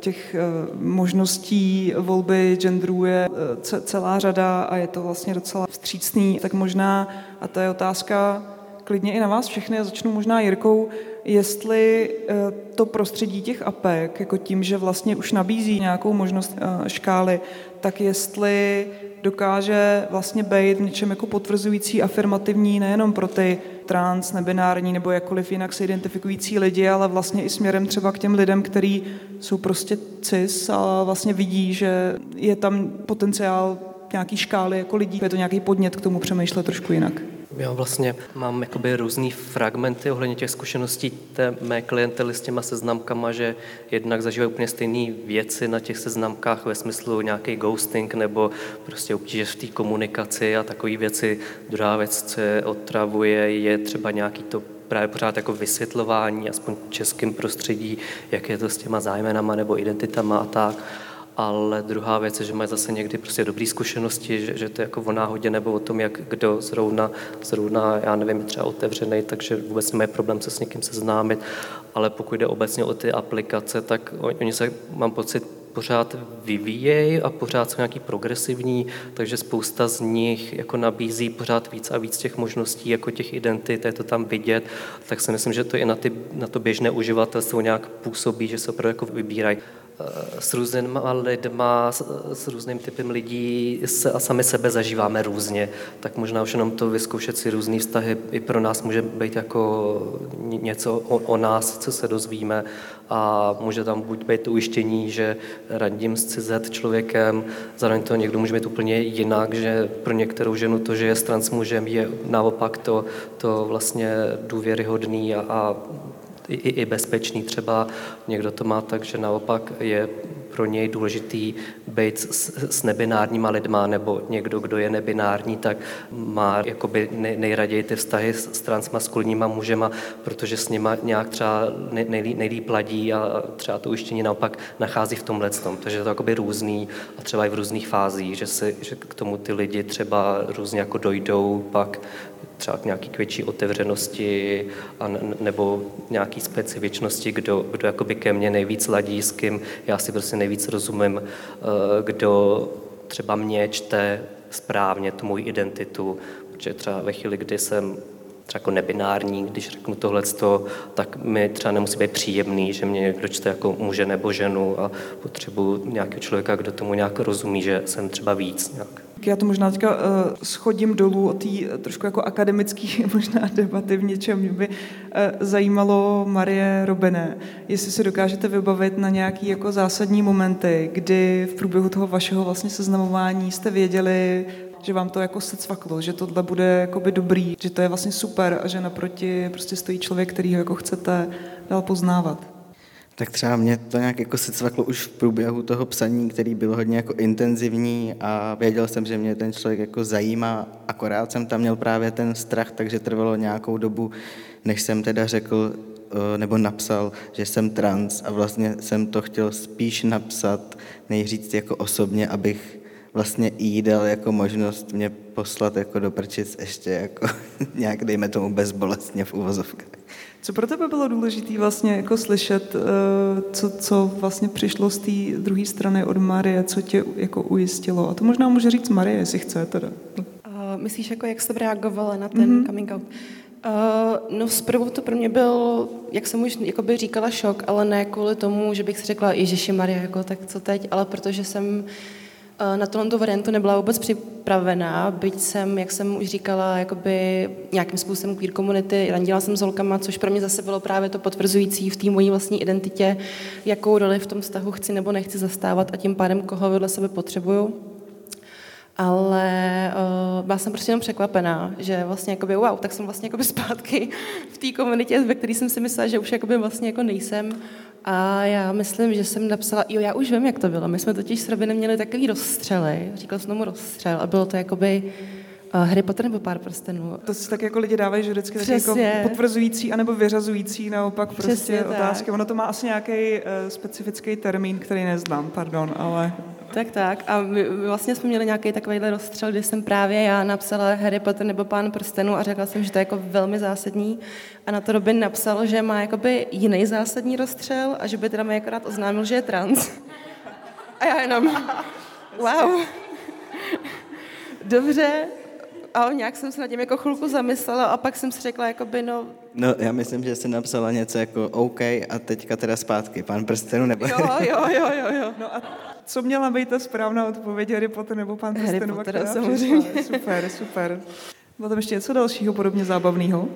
těch 0.00 0.36
možností 0.74 1.94
volby 1.98 2.56
genderů 2.60 3.04
je 3.04 3.28
celá 3.60 4.18
řada 4.18 4.62
a 4.62 4.76
je 4.76 4.86
to 4.86 5.02
vlastně 5.02 5.34
docela 5.34 5.66
vstřícný, 5.66 6.38
tak 6.42 6.52
možná, 6.52 7.08
a 7.40 7.48
to 7.48 7.60
je 7.60 7.70
otázka 7.70 8.42
klidně 8.88 9.12
i 9.12 9.20
na 9.20 9.28
vás 9.28 9.46
všechny, 9.46 9.84
začnu 9.84 10.12
možná 10.12 10.40
Jirkou, 10.40 10.88
jestli 11.24 12.10
eh, 12.28 12.34
to 12.74 12.86
prostředí 12.86 13.42
těch 13.42 13.62
APEK, 13.62 14.20
jako 14.20 14.36
tím, 14.36 14.62
že 14.62 14.76
vlastně 14.76 15.16
už 15.16 15.32
nabízí 15.32 15.80
nějakou 15.80 16.12
možnost 16.12 16.56
eh, 16.56 16.88
škály, 16.88 17.40
tak 17.80 18.00
jestli 18.00 18.86
dokáže 19.22 20.06
vlastně 20.10 20.42
být 20.42 20.78
v 20.78 20.80
něčem 20.80 21.10
jako 21.10 21.26
potvrzující, 21.26 22.02
afirmativní 22.02 22.80
nejenom 22.80 23.12
pro 23.12 23.28
ty 23.28 23.58
trans, 23.86 24.32
nebinární 24.32 24.92
nebo 24.92 25.10
jakkoliv 25.10 25.52
jinak 25.52 25.72
se 25.72 25.84
identifikující 25.84 26.58
lidi, 26.58 26.88
ale 26.88 27.08
vlastně 27.08 27.42
i 27.42 27.48
směrem 27.48 27.86
třeba 27.86 28.12
k 28.12 28.18
těm 28.18 28.34
lidem, 28.34 28.62
kteří 28.62 29.04
jsou 29.40 29.58
prostě 29.58 29.98
cis 30.22 30.68
a 30.68 31.02
vlastně 31.02 31.32
vidí, 31.32 31.74
že 31.74 32.16
je 32.36 32.56
tam 32.56 32.88
potenciál 33.06 33.78
nějaký 34.12 34.36
škály 34.36 34.78
jako 34.78 34.96
lidí. 34.96 35.18
Je 35.22 35.28
to 35.28 35.36
nějaký 35.36 35.60
podnět 35.60 35.96
k 35.96 36.00
tomu 36.00 36.18
přemýšlet 36.18 36.66
trošku 36.66 36.92
jinak. 36.92 37.37
Já 37.58 37.72
vlastně 37.72 38.14
mám 38.34 38.62
jakoby 38.62 38.96
různý 38.96 39.30
fragmenty 39.30 40.10
ohledně 40.10 40.34
těch 40.34 40.50
zkušeností 40.50 41.10
té 41.10 41.56
mé 41.60 41.82
klientely 41.82 42.34
s 42.34 42.40
těma 42.40 42.62
seznamkama, 42.62 43.32
že 43.32 43.56
jednak 43.90 44.22
zažívají 44.22 44.52
úplně 44.52 44.68
stejné 44.68 45.12
věci 45.26 45.68
na 45.68 45.80
těch 45.80 45.98
seznamkách 45.98 46.66
ve 46.66 46.74
smyslu 46.74 47.20
nějaký 47.20 47.56
ghosting 47.56 48.14
nebo 48.14 48.50
prostě 48.86 49.14
obtíže 49.14 49.44
v 49.44 49.56
té 49.56 49.66
komunikaci 49.66 50.56
a 50.56 50.62
takové 50.62 50.96
věci. 50.96 51.40
Druhá 51.70 51.96
věc, 51.96 52.22
co 52.22 52.40
je 52.40 52.64
otravuje, 52.64 53.58
je 53.58 53.78
třeba 53.78 54.10
nějaký 54.10 54.42
to 54.42 54.62
právě 54.88 55.08
pořád 55.08 55.36
jako 55.36 55.52
vysvětlování, 55.52 56.50
aspoň 56.50 56.76
v 56.90 57.32
prostředí, 57.32 57.98
jak 58.32 58.48
je 58.48 58.58
to 58.58 58.68
s 58.68 58.76
těma 58.76 59.00
zájmenama 59.00 59.54
nebo 59.54 59.80
identitama 59.80 60.38
a 60.38 60.44
tak. 60.44 60.74
Ale 61.38 61.82
druhá 61.82 62.18
věc 62.18 62.40
je, 62.40 62.46
že 62.46 62.52
mají 62.52 62.70
zase 62.70 62.92
někdy 62.92 63.18
prostě 63.18 63.44
dobré 63.44 63.66
zkušenosti, 63.66 64.46
že, 64.46 64.58
že 64.58 64.68
to 64.68 64.82
je 64.82 64.84
jako 64.84 65.00
o 65.00 65.12
náhodě 65.12 65.50
nebo 65.50 65.72
o 65.72 65.78
tom, 65.78 66.00
jak 66.00 66.20
kdo 66.28 66.60
zrovna, 66.60 67.10
zrovna 67.42 68.00
já 68.02 68.16
nevím, 68.16 68.42
třeba 68.42 68.66
otevřený, 68.66 69.22
takže 69.22 69.56
vůbec 69.56 69.92
nemají 69.92 70.10
problém 70.10 70.40
se 70.40 70.50
s 70.50 70.60
někým 70.60 70.82
seznámit, 70.82 71.40
ale 71.94 72.10
pokud 72.10 72.34
jde 72.34 72.46
obecně 72.46 72.84
o 72.84 72.94
ty 72.94 73.12
aplikace, 73.12 73.82
tak 73.82 74.14
oni 74.20 74.52
se, 74.52 74.72
mám 74.94 75.10
pocit, 75.10 75.44
pořád 75.72 76.16
vyvíjejí 76.44 77.22
a 77.22 77.30
pořád 77.30 77.70
jsou 77.70 77.76
nějaký 77.76 78.00
progresivní, 78.00 78.86
takže 79.14 79.36
spousta 79.36 79.88
z 79.88 80.00
nich 80.00 80.52
jako 80.52 80.76
nabízí 80.76 81.30
pořád 81.30 81.72
víc 81.72 81.90
a 81.90 81.98
víc 81.98 82.16
těch 82.16 82.36
možností, 82.36 82.90
jako 82.90 83.10
těch 83.10 83.32
identit, 83.34 83.84
je 83.84 83.92
to 83.92 84.04
tam 84.04 84.24
vidět, 84.24 84.64
tak 85.08 85.20
si 85.20 85.32
myslím, 85.32 85.52
že 85.52 85.64
to 85.64 85.76
i 85.76 85.84
na, 85.84 85.94
ty, 85.94 86.12
na 86.32 86.46
to 86.46 86.60
běžné 86.60 86.90
uživatelstvo 86.90 87.60
nějak 87.60 87.88
působí, 87.88 88.46
že 88.48 88.58
se 88.58 88.70
opravdu 88.70 88.88
jako 88.88 89.06
vybírají. 89.06 89.58
Eh, 90.00 90.40
s 90.40 90.54
různýma 90.54 91.12
lidma, 91.12 91.92
s 92.32 92.48
různým 92.48 92.78
typem 92.78 93.10
lidí 93.10 93.82
a 94.14 94.18
sami 94.18 94.44
sebe 94.44 94.70
zažíváme 94.70 95.22
různě, 95.22 95.68
tak 96.00 96.16
možná 96.16 96.42
už 96.42 96.52
jenom 96.52 96.70
to 96.70 96.90
vyzkoušet 96.90 97.36
si 97.36 97.50
různý 97.50 97.78
vztahy. 97.78 98.16
I 98.30 98.40
pro 98.40 98.60
nás 98.60 98.82
může 98.82 99.02
být 99.02 99.36
jako 99.36 100.20
něco 100.40 100.98
o, 100.98 101.16
o 101.16 101.36
nás, 101.36 101.78
co 101.78 101.92
se 101.92 102.08
dozvíme. 102.08 102.64
A 103.10 103.54
může 103.60 103.84
tam 103.84 104.02
buď 104.02 104.24
být 104.24 104.48
ujištění, 104.48 105.10
že 105.10 105.36
radím 105.70 106.16
s 106.16 106.24
cizet 106.24 106.70
člověkem, 106.70 107.44
zároveň 107.78 108.02
to 108.02 108.14
někdo 108.14 108.38
může 108.38 108.54
být 108.54 108.66
úplně 108.66 109.00
jinak, 109.00 109.54
že 109.54 109.88
pro 110.02 110.14
některou 110.14 110.54
ženu 110.54 110.78
to, 110.78 110.94
že 110.94 111.06
je 111.06 111.14
s 111.14 111.22
transmužem, 111.22 111.86
je 111.86 112.08
naopak 112.24 112.78
to, 112.78 113.04
to 113.38 113.64
vlastně 113.68 114.14
důvěryhodný 114.46 115.34
a, 115.34 115.44
a 115.48 115.76
i, 116.48 116.54
i 116.54 116.86
bezpečný. 116.86 117.42
Třeba 117.42 117.88
někdo 118.28 118.50
to 118.50 118.64
má 118.64 118.80
tak, 118.80 119.04
že 119.04 119.18
naopak 119.18 119.72
je 119.80 120.08
pro 120.58 120.66
něj 120.66 120.88
důležitý 120.88 121.54
být 121.86 122.18
s, 122.18 122.52
s 122.70 122.82
nebinárníma 122.82 123.50
lidma, 123.50 123.86
nebo 123.86 124.22
někdo, 124.28 124.60
kdo 124.60 124.78
je 124.78 124.90
nebinární, 124.90 125.56
tak 125.56 125.76
má 126.10 126.62
jakoby 126.66 127.08
nej, 127.12 127.36
nejraději 127.36 127.82
ty 127.82 127.96
vztahy 127.96 128.34
s, 128.34 128.52
s 128.52 128.60
transmaskulníma 128.60 129.46
mužema, 129.46 129.90
protože 130.24 130.56
s 130.56 130.68
nima 130.68 130.96
nějak 131.02 131.28
třeba 131.28 131.62
nej, 131.90 132.34
nejlíp 132.34 132.70
ladí 132.70 133.12
a 133.12 133.42
třeba 133.56 133.78
to 133.78 133.90
ujištění 133.90 134.22
naopak 134.22 134.58
nachází 134.78 135.16
v 135.16 135.22
tomhle 135.22 135.50
tom. 135.50 135.76
Takže 135.76 135.98
je 135.98 136.02
to 136.02 136.08
jakoby 136.08 136.34
různý 136.34 136.88
a 137.18 137.22
třeba 137.22 137.46
i 137.46 137.48
v 137.48 137.54
různých 137.54 137.88
fázích, 137.88 138.36
že, 138.38 138.46
si, 138.46 138.76
že 138.80 138.96
k 138.96 139.14
tomu 139.14 139.36
ty 139.38 139.52
lidi 139.52 139.82
třeba 139.82 140.44
různě 140.56 140.80
jako 140.80 140.98
dojdou 140.98 141.68
pak 141.72 142.00
třeba 142.58 142.76
k 142.76 142.84
nějaký 142.84 143.10
větší 143.18 143.44
otevřenosti 143.44 144.66
a 145.00 145.10
nebo 145.40 145.82
nějaký 146.10 146.40
specifičnosti, 146.40 147.32
kdo, 147.32 147.66
kdo 147.70 147.86
jakoby 147.86 148.14
ke 148.14 148.32
mně 148.32 148.50
nejvíc 148.50 148.88
ladí, 148.88 149.22
s 149.22 149.32
kým 149.32 149.60
já 149.86 149.98
si 149.98 150.12
prostě 150.12 150.36
nejvíc 150.36 150.47
rozumím, 150.68 151.22
eh, 151.22 151.62
kdo 152.02 152.68
třeba 153.08 153.36
mě 153.36 153.68
čte 153.68 154.22
správně 154.50 155.12
tu 155.12 155.26
moji 155.26 155.44
identitu, 155.44 156.18
protože 156.52 156.74
třeba 156.74 157.00
ve 157.02 157.12
chvíli, 157.12 157.36
kdy 157.36 157.58
jsem 157.58 157.96
třeba 158.46 158.60
jako 158.60 158.70
nebinární, 158.70 159.46
když 159.46 159.68
řeknu 159.68 159.94
tohle, 159.94 160.22
tak 160.94 161.16
mi 161.16 161.48
třeba 161.48 161.72
nemusí 161.72 161.98
být 161.98 162.10
příjemný, 162.10 162.72
že 162.72 162.86
mě 162.86 163.00
někdo 163.00 163.28
čte 163.28 163.48
jako 163.48 163.76
muže 163.78 164.06
nebo 164.06 164.32
ženu 164.32 164.80
a 164.80 164.90
potřebuji 165.22 165.84
nějakého 165.84 166.20
člověka, 166.20 166.56
kdo 166.56 166.72
tomu 166.72 166.94
nějak 166.94 167.18
rozumí, 167.18 167.62
že 167.62 167.82
jsem 167.84 168.08
třeba 168.08 168.34
víc 168.34 168.72
nějak. 168.74 169.07
Já 169.26 169.36
to 169.36 169.46
možná 169.46 169.70
teďka 169.70 169.90
uh, 169.90 170.02
schodím 170.42 170.94
dolů 170.94 171.28
od 171.28 171.42
té 171.42 171.48
uh, 171.48 171.78
trošku 171.78 172.06
jako 172.06 172.22
akademický 172.22 173.04
možná 173.14 173.40
debaty 173.54 173.96
v 173.96 174.04
něčem. 174.04 174.38
Mě 174.38 174.52
by 174.52 174.68
uh, 174.68 174.74
zajímalo 175.40 176.24
Marie 176.28 176.82
Robené, 176.86 177.36
jestli 177.68 177.92
si 177.92 178.04
dokážete 178.04 178.48
vybavit 178.48 178.98
na 178.98 179.08
nějaký 179.08 179.48
jako 179.48 179.72
zásadní 179.72 180.22
momenty, 180.22 180.90
kdy 180.92 181.48
v 181.50 181.54
průběhu 181.54 181.88
toho 181.88 182.06
vašeho 182.06 182.44
vlastně 182.44 182.70
seznamování 182.70 183.52
jste 183.52 183.70
věděli, 183.70 184.46
že 184.82 184.92
vám 184.92 185.10
to 185.10 185.20
jako 185.20 185.40
se 185.40 185.56
cvaklo, 185.56 186.00
že 186.00 186.12
tohle 186.12 186.42
bude 186.42 186.64
jakoby 186.64 187.12
dobrý, 187.12 187.56
že 187.60 187.70
to 187.70 187.82
je 187.82 187.88
vlastně 187.88 188.12
super 188.12 188.60
a 188.62 188.68
že 188.68 188.80
naproti 188.80 189.48
prostě 189.48 189.76
stojí 189.76 189.98
člověk, 189.98 190.32
který 190.32 190.54
ho 190.54 190.58
jako 190.58 190.74
chcete 190.74 191.28
dál 191.70 191.82
poznávat. 191.82 192.57
Tak 193.18 193.30
třeba 193.30 193.56
mě 193.56 193.76
to 193.76 193.98
nějak 193.98 194.18
jako 194.18 194.38
se 194.38 194.52
cvaklo 194.52 194.84
už 194.84 195.02
v 195.02 195.08
průběhu 195.08 195.62
toho 195.62 195.86
psaní, 195.86 196.28
který 196.28 196.54
byl 196.54 196.76
hodně 196.76 196.96
jako 196.96 197.12
intenzivní 197.12 198.14
a 198.20 198.54
věděl 198.54 198.88
jsem, 198.88 199.06
že 199.06 199.18
mě 199.18 199.34
ten 199.34 199.52
člověk 199.52 199.80
jako 199.80 200.04
zajímá, 200.04 200.68
akorát 200.88 201.32
jsem 201.32 201.46
tam 201.46 201.60
měl 201.60 201.76
právě 201.76 202.10
ten 202.10 202.34
strach, 202.34 202.70
takže 202.70 203.00
trvalo 203.00 203.36
nějakou 203.36 203.78
dobu, 203.78 204.10
než 204.64 204.82
jsem 204.82 205.02
teda 205.02 205.26
řekl 205.26 205.74
eh, 205.74 206.38
nebo 206.38 206.58
napsal, 206.58 207.12
že 207.32 207.46
jsem 207.46 207.70
trans 207.70 208.22
a 208.24 208.30
vlastně 208.30 208.76
jsem 208.80 209.06
to 209.06 209.22
chtěl 209.22 209.52
spíš 209.52 210.02
napsat, 210.02 210.78
nejříct 211.10 211.54
jako 211.54 211.76
osobně, 211.76 212.28
abych 212.28 212.77
vlastně 213.18 213.50
jí 213.58 213.82
dal 213.82 214.04
jako 214.04 214.32
možnost 214.32 214.92
mě 214.92 215.10
poslat 215.10 215.76
jako 215.76 215.98
do 215.98 216.10
prčic 216.10 216.56
ještě 216.60 216.90
jako 216.90 217.26
nějak, 217.74 218.04
dejme 218.04 218.28
tomu, 218.28 218.54
bezbolestně 218.54 219.24
v 219.24 219.34
uvozovkách. 219.34 219.88
Co 220.42 220.52
pro 220.52 220.66
tebe 220.66 220.88
bylo 220.88 221.08
důležité 221.08 221.58
vlastně 221.58 221.92
jako 221.92 222.16
slyšet, 222.16 222.76
eh, 222.76 223.42
co, 223.52 223.70
co 223.70 224.14
vlastně 224.20 224.48
přišlo 224.48 224.90
z 224.90 224.98
té 224.98 225.38
druhé 225.38 225.66
strany 225.66 226.04
od 226.04 226.16
Marie, 226.16 226.64
co 226.64 226.80
tě 226.80 227.04
jako 227.16 227.42
ujistilo? 227.42 228.10
A 228.10 228.14
to 228.14 228.24
možná 228.24 228.48
může 228.48 228.70
říct 228.70 228.88
Marie, 228.88 229.16
jestli 229.16 229.38
chce 229.38 229.66
teda. 229.66 229.88
Uh, 230.18 230.24
myslíš, 230.76 231.10
jako 231.10 231.26
jak 231.26 231.40
jsem 231.40 231.56
reagovala 231.56 232.16
na 232.16 232.28
ten 232.28 232.62
mm-hmm. 232.62 232.66
coming 232.66 232.90
out? 232.90 233.02
Uh, 233.02 234.38
no 234.38 234.48
zprvu 234.48 234.90
to 234.90 235.02
pro 235.02 235.16
mě 235.16 235.28
byl, 235.28 235.88
jak 236.12 236.26
jsem 236.26 236.42
už 236.42 236.58
jakoby 236.60 236.96
říkala, 236.96 237.30
šok, 237.30 237.62
ale 237.66 237.84
ne 237.84 238.04
kvůli 238.04 238.36
tomu, 238.36 238.74
že 238.74 238.82
bych 238.82 238.98
si 238.98 239.06
řekla, 239.06 239.32
Ježiši 239.32 239.72
Maria, 239.72 240.02
jako 240.02 240.24
tak 240.24 240.38
co 240.46 240.60
teď, 240.60 240.88
ale 240.90 241.04
protože 241.04 241.44
jsem 241.44 241.78
uh, 241.78 241.90
na 242.76 242.86
tohle 242.86 243.18
variantu 243.18 243.50
nebyla 243.50 243.76
vůbec 243.76 243.98
připravená, 243.98 245.10
byť 245.10 245.40
jsem, 245.40 245.78
jak 245.78 245.92
jsem 245.92 246.16
už 246.16 246.26
říkala, 246.26 246.78
jakoby 246.78 247.48
nějakým 247.72 247.98
způsobem 247.98 248.36
queer 248.36 248.52
komunity, 248.52 249.08
randila 249.10 249.40
jsem 249.40 249.56
s 249.56 249.60
holkama, 249.60 249.98
což 249.98 250.18
pro 250.18 250.30
mě 250.30 250.40
zase 250.40 250.62
bylo 250.62 250.80
právě 250.80 251.08
to 251.08 251.18
potvrzující 251.18 251.90
v 251.90 251.96
té 251.96 252.10
mojí 252.10 252.30
vlastní 252.30 252.62
identitě, 252.62 253.16
jakou 253.66 253.98
roli 253.98 254.18
v 254.18 254.26
tom 254.26 254.40
vztahu 254.40 254.72
chci 254.72 254.92
nebo 254.92 255.12
nechci 255.12 255.38
zastávat 255.38 255.90
a 255.92 255.96
tím 255.96 256.14
pádem 256.14 256.42
koho 256.42 256.70
vedle 256.70 256.88
sebe 256.88 257.08
potřebuju. 257.08 257.87
Ale 258.98 259.92
uh, 260.40 260.46
byla 260.46 260.58
jsem 260.58 260.72
prostě 260.72 260.90
jenom 260.90 261.00
překvapená, 261.00 261.74
že 261.78 262.04
vlastně 262.04 262.32
jakoby, 262.32 262.56
wow, 262.56 262.78
tak 262.78 262.92
jsem 262.92 263.04
vlastně 263.04 263.26
jakoby 263.26 263.44
zpátky 263.54 264.08
v 264.52 264.58
té 264.58 264.72
komunitě, 264.72 265.20
ve 265.20 265.34
které 265.34 265.54
jsem 265.54 265.68
si 265.68 265.80
myslela, 265.80 266.08
že 266.08 266.18
už 266.18 266.32
jakoby 266.32 266.58
vlastně 266.58 266.88
jako 266.88 267.02
nejsem 267.02 267.52
a 268.04 268.44
já 268.44 268.72
myslím, 268.72 269.14
že 269.14 269.24
jsem 269.24 269.48
napsala, 269.48 269.84
jo, 269.88 270.00
já 270.00 270.14
už 270.14 270.30
vím, 270.30 270.46
jak 270.46 270.58
to 270.58 270.68
bylo. 270.68 270.88
My 270.88 270.98
jsme 270.98 271.14
totiž 271.14 271.40
s 271.40 271.48
Robinem 271.48 271.76
měli 271.76 271.96
takový 271.96 272.26
rozstřely, 272.26 273.12
říkal 273.14 273.38
jsem 273.38 273.48
tomu 273.48 273.64
rozstřel 273.64 274.18
a 274.20 274.26
bylo 274.26 274.46
to 274.46 274.56
jakoby 274.56 275.12
uh, 275.74 275.80
Harry 275.80 276.02
Potter 276.02 276.24
nebo 276.24 276.40
pár 276.40 276.58
prstenů. 276.58 277.18
To 277.24 277.34
si 277.34 277.50
tak 277.50 277.62
jako 277.62 277.78
lidi 277.78 277.96
dávají, 277.96 278.22
že 278.22 278.30
vždycky 278.30 278.58
tak 278.58 278.68
jako 278.68 278.96
potvrzující 279.22 279.92
anebo 279.92 280.14
vyřazující 280.14 280.90
naopak 280.90 281.32
prostě 281.32 281.52
Přesně 281.52 281.84
otázky. 281.84 282.26
Tak. 282.26 282.34
Ono 282.34 282.44
to 282.44 282.54
má 282.54 282.64
asi 282.64 282.86
nějaký 282.86 283.12
uh, 283.12 283.68
specifický 283.68 284.36
termín, 284.36 284.78
který 284.78 285.04
neznám, 285.04 285.50
pardon, 285.50 285.94
ale... 285.96 286.32
Tak, 286.74 286.90
tak. 286.90 287.24
A 287.26 287.40
my, 287.40 287.70
my 287.70 287.86
vlastně 287.86 288.14
jsme 288.14 288.28
měli 288.28 288.46
nějaký 288.46 288.72
takovýhle 288.72 289.10
rozstřel, 289.10 289.50
kdy 289.50 289.62
jsem 289.62 289.82
právě 289.82 290.22
já 290.22 290.44
napsala 290.44 290.94
Harry 290.94 291.20
Potter 291.20 291.46
nebo 291.46 291.64
Pán 291.64 291.90
prstenů 291.90 292.34
a 292.34 292.42
řekla 292.42 292.66
jsem, 292.66 292.84
že 292.84 292.92
to 292.92 292.98
je 292.98 293.00
jako 293.00 293.18
velmi 293.22 293.58
zásadní. 293.58 294.18
A 294.66 294.70
na 294.70 294.80
to 294.80 294.92
Robin 294.92 295.20
napsal, 295.20 295.66
že 295.66 295.82
má 295.82 296.00
jakoby 296.00 296.46
jiný 296.52 296.86
zásadní 296.86 297.36
rozstřel 297.36 297.96
a 298.00 298.06
že 298.06 298.16
by 298.16 298.30
teda 298.30 298.42
mi 298.42 298.56
akorát 298.56 298.86
oznámil, 298.86 299.24
že 299.24 299.34
je 299.34 299.42
trans. 299.42 299.90
A 301.00 301.06
já 301.06 301.20
jenom, 301.20 301.56
wow. 302.38 302.80
Dobře, 304.64 305.26
a 305.94 306.12
nějak 306.12 306.36
jsem 306.36 306.52
se 306.52 306.60
nad 306.60 306.68
tím 306.68 306.80
jako 306.80 306.96
chvilku 306.96 307.28
zamyslela 307.28 307.84
a 307.84 307.96
pak 307.96 308.16
jsem 308.16 308.32
si 308.32 308.40
řekla, 308.40 308.66
jakoby, 308.66 309.02
no... 309.02 309.26
No, 309.54 309.74
já 309.78 309.92
myslím, 309.92 310.24
že 310.24 310.36
jsi 310.36 310.48
napsala 310.48 310.90
něco 310.90 311.18
jako 311.18 311.48
OK 311.48 311.80
a 311.80 312.18
teďka 312.24 312.56
teda 312.56 312.76
zpátky, 312.76 313.22
pán 313.22 313.44
prstenu 313.44 313.86
nebo... 313.86 314.06
Jo, 314.06 314.18
jo, 314.40 314.66
jo, 314.68 314.90
jo, 314.98 315.12
jo. 315.20 315.34
No 315.38 315.54
a 315.54 315.62
co 316.08 316.22
měla 316.22 316.50
být 316.50 316.68
ta 316.68 316.78
správná 316.78 317.28
odpověď, 317.28 317.72
Harry 317.72 317.88
Potter 317.88 318.16
nebo 318.16 318.36
pán 318.36 318.58
Harry? 318.58 318.80
Potter, 318.80 319.26
samozřejmě. 319.32 320.02
Super, 320.02 320.48
super. 320.48 321.00
Bylo 321.58 321.68
tam 321.68 321.78
ještě 321.78 321.94
něco 321.94 322.12
dalšího 322.12 322.52
podobně 322.52 322.84
zábavného? 322.84 323.48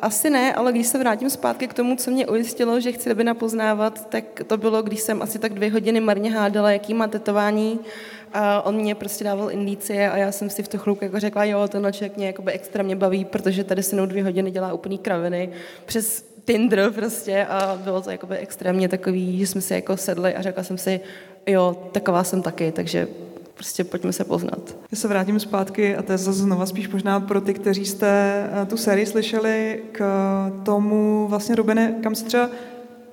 Asi 0.00 0.30
ne, 0.30 0.54
ale 0.54 0.72
když 0.72 0.86
se 0.86 0.98
vrátím 0.98 1.30
zpátky 1.30 1.68
k 1.68 1.74
tomu, 1.74 1.96
co 1.96 2.10
mě 2.10 2.26
ujistilo, 2.26 2.80
že 2.80 2.92
chci 2.92 3.08
Robina 3.08 3.34
poznávat, 3.34 4.08
tak 4.08 4.24
to 4.46 4.56
bylo, 4.56 4.82
když 4.82 5.00
jsem 5.00 5.22
asi 5.22 5.38
tak 5.38 5.54
dvě 5.54 5.70
hodiny 5.70 6.00
marně 6.00 6.30
hádala, 6.30 6.70
jaký 6.70 6.94
má 6.94 7.06
tetování 7.06 7.80
a 8.32 8.62
on 8.62 8.74
mě 8.76 8.94
prostě 8.94 9.24
dával 9.24 9.50
indicie 9.50 10.10
a 10.10 10.16
já 10.16 10.32
jsem 10.32 10.50
si 10.50 10.62
v 10.62 10.68
tu 10.68 10.78
chvilku 10.78 11.04
jako 11.04 11.20
řekla, 11.20 11.44
jo, 11.44 11.68
tenhle 11.68 11.92
člověk 11.92 12.16
mě 12.16 12.26
jakoby 12.26 12.52
extrémně 12.52 12.96
baví, 12.96 13.24
protože 13.24 13.64
tady 13.64 13.82
se 13.82 13.96
mnou 13.96 14.06
dvě 14.06 14.24
hodiny 14.24 14.50
dělá 14.50 14.72
úplný 14.72 14.98
kraviny 14.98 15.50
přes 15.84 16.34
Tinder 16.44 16.90
prostě 16.90 17.46
a 17.46 17.80
bylo 17.84 18.02
to 18.02 18.10
jakoby 18.10 18.36
extrémně 18.36 18.88
takový, 18.88 19.38
že 19.38 19.46
jsme 19.46 19.60
si 19.60 19.74
jako 19.74 19.96
sedli 19.96 20.34
a 20.34 20.42
řekla 20.42 20.62
jsem 20.62 20.78
si, 20.78 21.00
jo, 21.46 21.88
taková 21.92 22.24
jsem 22.24 22.42
taky, 22.42 22.72
takže 22.72 23.08
prostě 23.54 23.84
pojďme 23.84 24.12
se 24.12 24.24
poznat. 24.24 24.76
Já 24.92 24.98
se 24.98 25.08
vrátím 25.08 25.40
zpátky 25.40 25.96
a 25.96 26.02
to 26.02 26.12
je 26.12 26.18
zase 26.18 26.38
znova 26.38 26.66
spíš 26.66 26.88
možná 26.88 27.20
pro 27.20 27.40
ty, 27.40 27.54
kteří 27.54 27.84
jste 27.84 28.08
eh, 28.62 28.66
tu 28.66 28.76
sérii 28.76 29.06
slyšeli 29.06 29.82
k 29.92 30.04
tomu 30.62 31.26
vlastně 31.28 31.54
Robine, 31.54 31.94
kam 32.02 32.14
se 32.14 32.24
třeba 32.24 32.50